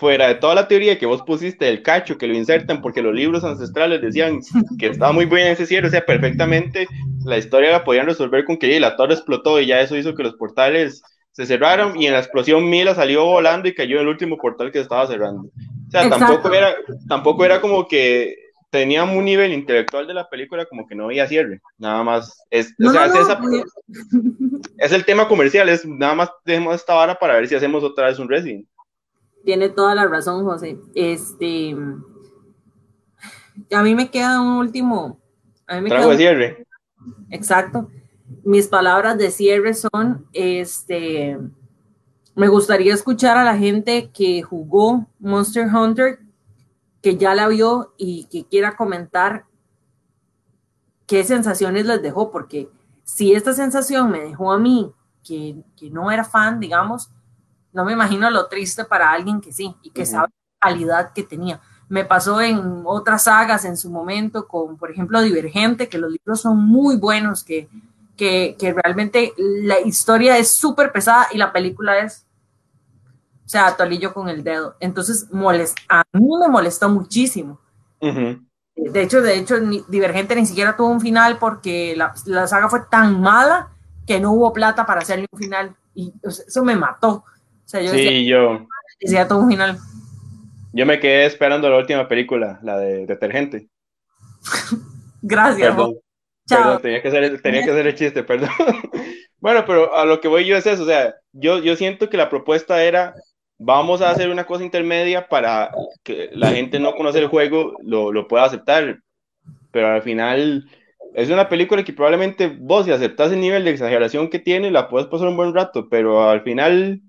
fuera 0.00 0.28
de 0.28 0.36
toda 0.36 0.54
la 0.54 0.66
teoría 0.66 0.98
que 0.98 1.04
vos 1.04 1.20
pusiste 1.22 1.66
del 1.66 1.82
cacho, 1.82 2.16
que 2.16 2.26
lo 2.26 2.34
insertan 2.34 2.80
porque 2.80 3.02
los 3.02 3.14
libros 3.14 3.44
ancestrales 3.44 4.00
decían 4.00 4.40
que 4.78 4.86
estaba 4.86 5.12
muy 5.12 5.26
bien 5.26 5.48
ese 5.48 5.66
cierre, 5.66 5.88
o 5.88 5.90
sea, 5.90 6.06
perfectamente 6.06 6.88
la 7.26 7.36
historia 7.36 7.70
la 7.70 7.84
podían 7.84 8.06
resolver 8.06 8.46
con 8.46 8.56
que 8.56 8.80
la 8.80 8.96
torre 8.96 9.12
explotó 9.12 9.60
y 9.60 9.66
ya 9.66 9.82
eso 9.82 9.96
hizo 9.96 10.14
que 10.14 10.22
los 10.22 10.36
portales 10.36 11.02
se 11.32 11.44
cerraron 11.44 12.00
y 12.00 12.06
en 12.06 12.14
la 12.14 12.18
explosión 12.18 12.68
Mila 12.68 12.94
salió 12.94 13.26
volando 13.26 13.68
y 13.68 13.74
cayó 13.74 13.96
en 13.96 14.02
el 14.02 14.08
último 14.08 14.38
portal 14.38 14.72
que 14.72 14.80
estaba 14.80 15.06
cerrando. 15.06 15.42
O 15.42 15.90
sea, 15.90 16.08
tampoco 16.08 16.52
era, 16.52 16.74
tampoco 17.06 17.44
era 17.44 17.60
como 17.60 17.86
que 17.86 18.34
tenía 18.70 19.04
un 19.04 19.22
nivel 19.22 19.52
intelectual 19.52 20.06
de 20.06 20.14
la 20.14 20.30
película 20.30 20.64
como 20.64 20.86
que 20.86 20.94
no 20.94 21.04
había 21.04 21.26
cierre, 21.26 21.60
nada 21.76 22.02
más. 22.02 22.42
Es, 22.48 22.74
o 22.82 22.90
sea, 22.90 23.04
es, 23.04 23.12
es, 24.78 24.92
el 24.92 25.04
tema 25.04 25.28
comercial, 25.28 25.68
es 25.68 25.84
nada 25.84 26.14
más 26.14 26.30
dejemos 26.46 26.76
esta 26.76 26.94
vara 26.94 27.16
para 27.16 27.34
ver 27.34 27.48
si 27.48 27.54
hacemos 27.54 27.84
otra 27.84 28.06
vez 28.06 28.18
un 28.18 28.30
Resident. 28.30 28.66
Tiene 29.44 29.68
toda 29.68 29.94
la 29.94 30.06
razón, 30.06 30.44
José. 30.44 30.78
Este, 30.94 31.74
a 33.72 33.82
mí 33.82 33.94
me 33.94 34.10
queda 34.10 34.40
un 34.40 34.58
último. 34.58 35.20
A 35.66 35.76
mí 35.76 35.82
me 35.82 35.90
Trago 35.90 36.10
de 36.10 36.16
cierre. 36.16 36.66
Exacto. 37.30 37.88
Mis 38.44 38.68
palabras 38.68 39.18
de 39.18 39.30
cierre 39.30 39.74
son, 39.74 40.26
este, 40.32 41.38
me 42.34 42.48
gustaría 42.48 42.94
escuchar 42.94 43.36
a 43.36 43.44
la 43.44 43.56
gente 43.56 44.10
que 44.12 44.42
jugó 44.42 45.06
Monster 45.18 45.66
Hunter, 45.66 46.20
que 47.02 47.16
ya 47.16 47.34
la 47.34 47.48
vio 47.48 47.94
y 47.96 48.26
que 48.30 48.44
quiera 48.44 48.76
comentar 48.76 49.46
qué 51.06 51.24
sensaciones 51.24 51.86
les 51.86 52.02
dejó, 52.02 52.30
porque 52.30 52.68
si 53.02 53.32
esta 53.32 53.52
sensación 53.52 54.10
me 54.10 54.20
dejó 54.20 54.52
a 54.52 54.58
mí, 54.58 54.92
que, 55.24 55.56
que 55.76 55.90
no 55.90 56.10
era 56.10 56.24
fan, 56.24 56.60
digamos, 56.60 57.10
no 57.72 57.84
me 57.84 57.92
imagino 57.92 58.30
lo 58.30 58.46
triste 58.46 58.84
para 58.84 59.10
alguien 59.10 59.40
que 59.40 59.52
sí 59.52 59.74
y 59.82 59.90
que 59.90 60.06
sabe 60.06 60.28
la 60.28 60.70
calidad 60.70 61.12
que 61.12 61.22
tenía. 61.22 61.60
Me 61.88 62.04
pasó 62.04 62.40
en 62.40 62.82
otras 62.84 63.24
sagas 63.24 63.64
en 63.64 63.76
su 63.76 63.90
momento, 63.90 64.46
con 64.46 64.76
por 64.76 64.90
ejemplo 64.90 65.20
Divergente, 65.22 65.88
que 65.88 65.98
los 65.98 66.10
libros 66.10 66.40
son 66.40 66.64
muy 66.64 66.96
buenos, 66.96 67.42
que, 67.42 67.68
que, 68.16 68.56
que 68.58 68.72
realmente 68.72 69.32
la 69.36 69.80
historia 69.80 70.38
es 70.38 70.50
súper 70.50 70.92
pesada 70.92 71.28
y 71.32 71.38
la 71.38 71.52
película 71.52 71.98
es, 71.98 72.26
o 73.44 73.48
sea, 73.48 73.76
tolillo 73.76 74.14
con 74.14 74.28
el 74.28 74.44
dedo. 74.44 74.76
Entonces, 74.78 75.30
molest, 75.32 75.78
a 75.88 76.04
mí 76.12 76.28
me 76.40 76.48
molestó 76.48 76.88
muchísimo. 76.88 77.58
De 78.00 79.02
hecho, 79.02 79.20
de 79.20 79.36
hecho, 79.36 79.56
Divergente 79.88 80.36
ni 80.36 80.46
siquiera 80.46 80.76
tuvo 80.76 80.88
un 80.88 81.00
final 81.00 81.38
porque 81.38 81.94
la, 81.96 82.14
la, 82.26 82.46
saga 82.46 82.68
fue 82.68 82.80
tan 82.90 83.20
mala 83.20 83.68
que 84.06 84.20
no 84.20 84.32
hubo 84.32 84.52
plata 84.52 84.86
para 84.86 85.00
hacerle 85.00 85.26
un 85.30 85.38
final 85.38 85.76
y 85.94 86.12
eso 86.22 86.64
me 86.64 86.76
mató 86.76 87.24
sea, 87.70 87.80
yo 87.82 87.90
sí, 87.92 88.26
yo. 88.26 88.66
Decía 89.00 89.28
todo 89.28 89.38
un 89.38 89.48
final. 89.48 89.78
Yo 90.72 90.86
me 90.86 91.00
quedé 91.00 91.26
esperando 91.26 91.68
la 91.68 91.78
última 91.78 92.06
película, 92.08 92.58
la 92.62 92.78
de 92.78 93.06
Detergente. 93.06 93.68
Gracias. 95.22 95.68
Perdón, 95.68 95.94
perdón 96.48 96.82
tenía, 96.82 97.02
que 97.02 97.08
hacer, 97.08 97.42
tenía 97.42 97.64
que 97.64 97.70
hacer 97.70 97.86
el 97.86 97.94
chiste, 97.94 98.22
perdón. 98.22 98.50
bueno, 99.40 99.64
pero 99.66 99.94
a 99.94 100.04
lo 100.04 100.20
que 100.20 100.28
voy 100.28 100.46
yo 100.46 100.56
es 100.56 100.66
eso, 100.66 100.82
o 100.82 100.86
sea, 100.86 101.14
yo, 101.32 101.58
yo 101.58 101.76
siento 101.76 102.08
que 102.08 102.16
la 102.16 102.30
propuesta 102.30 102.82
era, 102.82 103.14
vamos 103.58 104.00
a 104.00 104.10
hacer 104.10 104.30
una 104.30 104.46
cosa 104.46 104.64
intermedia 104.64 105.28
para 105.28 105.70
que 106.02 106.30
la 106.32 106.50
gente 106.50 106.80
no 106.80 106.94
conoce 106.94 107.18
el 107.18 107.28
juego 107.28 107.74
lo, 107.82 108.12
lo 108.12 108.28
pueda 108.28 108.44
aceptar, 108.44 108.98
pero 109.70 109.88
al 109.88 110.02
final 110.02 110.68
es 111.14 111.30
una 111.30 111.48
película 111.48 111.84
que 111.84 111.92
probablemente 111.92 112.48
vos 112.48 112.84
si 112.86 112.92
aceptas 112.92 113.32
el 113.32 113.40
nivel 113.40 113.64
de 113.64 113.72
exageración 113.72 114.28
que 114.28 114.38
tiene, 114.38 114.70
la 114.70 114.88
puedes 114.88 115.08
pasar 115.08 115.28
un 115.28 115.36
buen 115.36 115.54
rato, 115.54 115.88
pero 115.88 116.28
al 116.28 116.42
final 116.42 117.00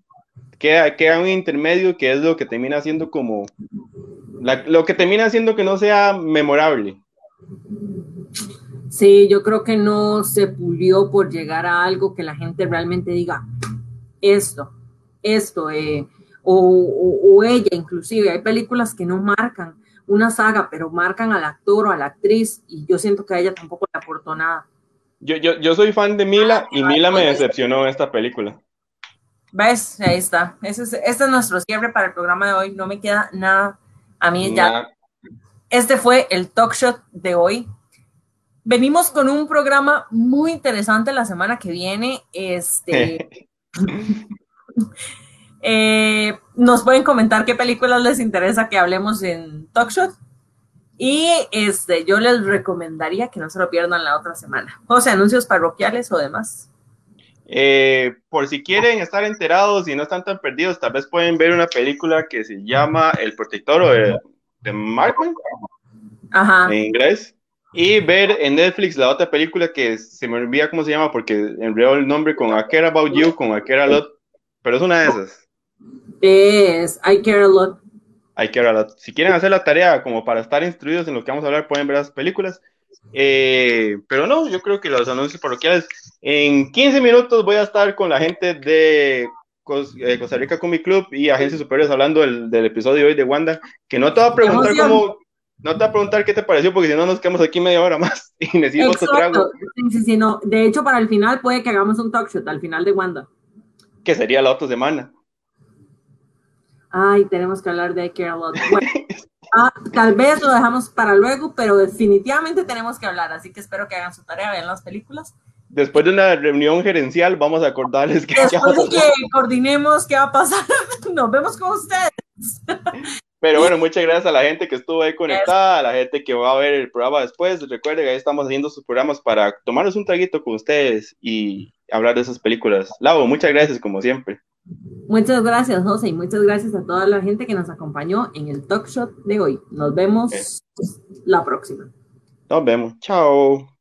queda, 0.57 0.95
queda 0.95 1.19
un 1.19 1.27
intermedio 1.27 1.97
que 1.97 2.11
es 2.11 2.21
lo 2.21 2.37
que 2.37 2.45
termina 2.45 2.81
siendo 2.81 3.09
como, 3.09 3.45
lo 4.65 4.85
que 4.85 4.93
termina 4.93 5.25
haciendo 5.25 5.55
que 5.55 5.63
no 5.63 5.77
sea 5.77 6.13
memorable. 6.13 7.01
Sí, 8.89 9.27
yo 9.29 9.41
creo 9.41 9.63
que 9.63 9.77
no 9.77 10.23
se 10.23 10.47
pulió 10.47 11.09
por 11.09 11.31
llegar 11.31 11.65
a 11.65 11.83
algo 11.83 12.13
que 12.13 12.23
la 12.23 12.35
gente 12.35 12.65
realmente 12.65 13.11
diga, 13.11 13.45
esto, 14.21 14.71
esto, 15.23 15.71
eh, 15.71 16.07
o, 16.43 17.43
ella 17.43 17.69
inclusive. 17.71 18.29
Hay 18.29 18.41
películas 18.41 18.93
que 18.93 19.05
no 19.05 19.17
marcan 19.17 19.75
una 20.07 20.29
saga, 20.29 20.67
pero 20.69 20.89
marcan 20.89 21.31
al 21.31 21.43
actor 21.43 21.87
o 21.87 21.91
a 21.91 21.97
la 21.97 22.05
actriz 22.05 22.63
y 22.67 22.85
yo 22.85 22.97
siento 22.97 23.25
que 23.25 23.33
a 23.33 23.39
ella 23.39 23.53
tampoco 23.53 23.87
le 23.93 23.97
aportó 23.97 24.35
nada. 24.35 24.67
Yo, 25.19 25.37
yo, 25.37 25.59
yo 25.59 25.73
soy 25.73 25.93
fan 25.93 26.17
de 26.17 26.25
Mila 26.25 26.67
y 26.71 26.83
Mila 26.83 27.11
me 27.11 27.25
decepcionó 27.25 27.83
en 27.83 27.89
esta 27.89 28.11
película. 28.11 28.59
¿Ves? 29.51 29.99
Ahí 29.99 30.17
está. 30.17 30.57
Ese 30.61 30.83
es, 30.83 30.93
este 30.93 31.23
es 31.23 31.29
nuestro 31.29 31.59
cierre 31.61 31.91
para 31.91 32.07
el 32.07 32.13
programa 32.13 32.47
de 32.47 32.53
hoy. 32.53 32.71
No 32.71 32.87
me 32.87 32.99
queda 32.99 33.29
nada. 33.33 33.79
A 34.19 34.31
mí 34.31 34.53
ya. 34.55 34.87
Este 35.69 35.97
fue 35.97 36.27
el 36.29 36.49
talk 36.49 36.73
shot 36.73 37.01
de 37.11 37.35
hoy. 37.35 37.67
Venimos 38.63 39.09
con 39.09 39.29
un 39.29 39.47
programa 39.47 40.07
muy 40.11 40.51
interesante 40.51 41.11
la 41.11 41.25
semana 41.25 41.59
que 41.59 41.71
viene. 41.71 42.23
Este. 42.33 43.49
Eh, 45.63 46.39
nos 46.55 46.81
pueden 46.81 47.03
comentar 47.03 47.45
qué 47.45 47.53
películas 47.53 48.01
les 48.01 48.19
interesa 48.19 48.67
que 48.67 48.79
hablemos 48.79 49.21
en 49.21 49.67
talk 49.67 49.91
shot. 49.91 50.11
Y 50.97 51.29
este, 51.51 52.03
yo 52.03 52.19
les 52.19 52.43
recomendaría 52.43 53.27
que 53.27 53.39
no 53.39 53.47
se 53.47 53.59
lo 53.59 53.69
pierdan 53.69 54.03
la 54.03 54.17
otra 54.17 54.33
semana. 54.33 54.81
O 54.87 54.99
sea, 55.01 55.13
anuncios 55.13 55.45
parroquiales 55.45 56.11
o 56.11 56.17
demás. 56.17 56.70
Eh, 57.53 58.15
por 58.29 58.47
si 58.47 58.63
quieren 58.63 58.99
estar 58.99 59.25
enterados 59.25 59.85
y 59.89 59.95
no 59.95 60.03
están 60.03 60.23
tan 60.23 60.39
perdidos, 60.39 60.79
tal 60.79 60.93
vez 60.93 61.05
pueden 61.05 61.37
ver 61.37 61.51
una 61.51 61.67
película 61.67 62.25
que 62.29 62.45
se 62.45 62.63
llama 62.63 63.11
El 63.19 63.35
Protector 63.35 63.91
de, 63.91 64.17
de 64.61 64.71
Markman 64.71 65.35
en 66.69 66.85
inglés 66.85 67.35
y 67.73 67.99
ver 67.99 68.37
en 68.39 68.55
Netflix 68.55 68.95
la 68.95 69.09
otra 69.09 69.29
película 69.29 69.73
que 69.73 69.97
se 69.97 70.29
me 70.29 70.37
olvida 70.37 70.69
cómo 70.69 70.85
se 70.85 70.91
llama 70.91 71.11
porque 71.11 71.33
enredó 71.59 71.95
el 71.95 72.07
nombre 72.07 72.37
con 72.37 72.57
I 72.57 72.63
Care 72.69 72.87
About 72.87 73.13
You, 73.13 73.35
con 73.35 73.49
I 73.49 73.61
Care 73.61 73.81
A 73.81 73.87
Lot, 73.87 74.07
pero 74.61 74.77
es 74.77 74.81
una 74.81 75.01
de 75.01 75.09
esas. 75.09 75.49
Es 76.21 77.01
I 77.05 77.21
Care 77.21 77.43
A 77.43 77.47
Lot. 77.47 77.81
I 78.37 78.47
Care 78.47 78.69
A 78.69 78.71
Lot. 78.73 78.97
Si 78.97 79.13
quieren 79.13 79.33
hacer 79.33 79.51
la 79.51 79.65
tarea 79.65 80.03
como 80.03 80.23
para 80.23 80.39
estar 80.39 80.63
instruidos 80.63 81.05
en 81.09 81.15
lo 81.15 81.25
que 81.25 81.31
vamos 81.31 81.43
a 81.43 81.47
hablar, 81.47 81.67
pueden 81.67 81.87
ver 81.87 81.97
las 81.97 82.11
películas. 82.11 82.61
Eh, 83.11 83.97
pero 84.07 84.25
no, 84.25 84.47
yo 84.47 84.61
creo 84.61 84.79
que 84.79 84.89
los 84.89 85.09
anuncios 85.09 85.41
parroquiales. 85.41 85.87
En 86.21 86.71
15 86.71 87.01
minutos 87.01 87.43
voy 87.43 87.55
a 87.55 87.63
estar 87.63 87.95
con 87.95 88.09
la 88.09 88.19
gente 88.19 88.53
de 88.53 89.23
eh, 89.23 90.19
Costa 90.19 90.37
Rica 90.37 90.59
Comic 90.59 90.83
Club 90.83 91.07
y 91.11 91.29
Agencias 91.29 91.59
Superiores 91.59 91.91
hablando 91.91 92.21
del, 92.21 92.49
del, 92.49 92.65
episodio 92.65 92.97
de 92.97 93.05
hoy 93.05 93.15
de 93.15 93.23
Wanda. 93.23 93.59
Que 93.87 93.97
no 93.97 94.13
te 94.13 94.21
va 94.21 94.27
a 94.27 94.35
preguntar 94.35 94.75
cómo. 94.77 95.17
No 95.63 95.73
te 95.73 95.79
va 95.79 95.85
a 95.85 95.91
preguntar 95.91 96.25
qué 96.25 96.33
te 96.33 96.41
pareció, 96.41 96.73
porque 96.73 96.89
si 96.89 96.95
no 96.95 97.05
nos 97.05 97.19
quedamos 97.19 97.41
aquí 97.41 97.59
media 97.59 97.81
hora 97.81 97.97
más 97.97 98.33
y 98.39 98.57
necesito 98.57 98.91
otro 98.91 99.07
trago. 99.07 99.49
Sí, 99.91 100.03
sí, 100.03 100.17
no. 100.17 100.39
De 100.43 100.65
hecho, 100.65 100.83
para 100.83 100.97
el 100.97 101.07
final 101.07 101.41
puede 101.41 101.61
que 101.61 101.69
hagamos 101.69 101.99
un 101.99 102.11
talk 102.11 102.29
show 102.29 102.43
al 102.47 102.59
final 102.59 102.83
de 102.83 102.91
Wanda. 102.91 103.27
Que 104.03 104.15
sería 104.15 104.41
la 104.41 104.51
otra 104.51 104.67
semana. 104.67 105.11
Ay, 106.89 107.25
tenemos 107.25 107.61
que 107.61 107.69
hablar 107.69 107.93
de 107.93 108.11
Care 108.11 108.29
a 108.29 108.35
Lot. 108.35 108.55
Bueno, 108.71 108.87
Ah, 109.53 109.73
tal 109.91 110.15
vez 110.15 110.41
lo 110.41 110.49
dejamos 110.49 110.89
para 110.89 111.13
luego, 111.13 111.53
pero 111.55 111.75
definitivamente 111.75 112.63
tenemos 112.63 112.97
que 112.97 113.05
hablar, 113.05 113.33
así 113.33 113.51
que 113.51 113.59
espero 113.59 113.87
que 113.87 113.95
hagan 113.95 114.13
su 114.13 114.23
tarea, 114.23 114.51
vean 114.51 114.65
las 114.65 114.81
películas. 114.81 115.35
Después 115.73 116.03
de 116.03 116.11
una 116.11 116.35
reunión 116.35 116.83
gerencial, 116.83 117.37
vamos 117.37 117.63
a 117.63 117.67
acordarles 117.67 118.25
que... 118.25 118.35
Después 118.35 118.75
de 118.75 118.89
que 118.89 119.01
coordinemos 119.31 120.05
qué 120.05 120.15
va 120.15 120.23
a 120.23 120.31
pasar, 120.31 120.65
nos 121.13 121.31
vemos 121.31 121.57
con 121.57 121.71
ustedes. 121.71 122.11
Pero 123.39 123.59
bueno, 123.59 123.77
muchas 123.77 124.03
gracias 124.03 124.25
a 124.25 124.31
la 124.31 124.43
gente 124.43 124.67
que 124.67 124.75
estuvo 124.75 125.01
ahí 125.01 125.15
conectada, 125.15 125.79
a 125.79 125.81
la 125.81 125.93
gente 125.93 126.23
que 126.23 126.33
va 126.33 126.51
a 126.51 126.59
ver 126.59 126.73
el 126.73 126.91
programa 126.91 127.21
después. 127.21 127.67
Recuerden 127.67 128.05
que 128.05 128.11
ahí 128.11 128.17
estamos 128.17 128.45
haciendo 128.45 128.69
sus 128.69 128.83
programas 128.83 129.21
para 129.21 129.55
tomarnos 129.65 129.95
un 129.95 130.05
traguito 130.05 130.43
con 130.43 130.55
ustedes 130.55 131.15
y 131.21 131.73
hablar 131.91 132.15
de 132.15 132.21
esas 132.21 132.37
películas. 132.37 132.91
Lau, 132.99 133.25
muchas 133.25 133.51
gracias 133.51 133.79
como 133.79 134.01
siempre. 134.01 134.41
Muchas 135.07 135.41
gracias, 135.41 135.83
José, 135.83 136.09
y 136.09 136.13
muchas 136.13 136.41
gracias 136.43 136.75
a 136.75 136.85
toda 136.85 137.07
la 137.07 137.21
gente 137.21 137.47
que 137.47 137.55
nos 137.55 137.69
acompañó 137.69 138.29
en 138.35 138.49
el 138.49 138.67
talk 138.67 138.87
shot 138.87 139.11
de 139.23 139.39
hoy. 139.39 139.59
Nos 139.71 139.95
vemos 139.95 140.61
la 141.25 141.43
próxima. 141.43 141.91
Nos 142.49 142.65
vemos. 142.65 142.93
Chao. 142.99 143.80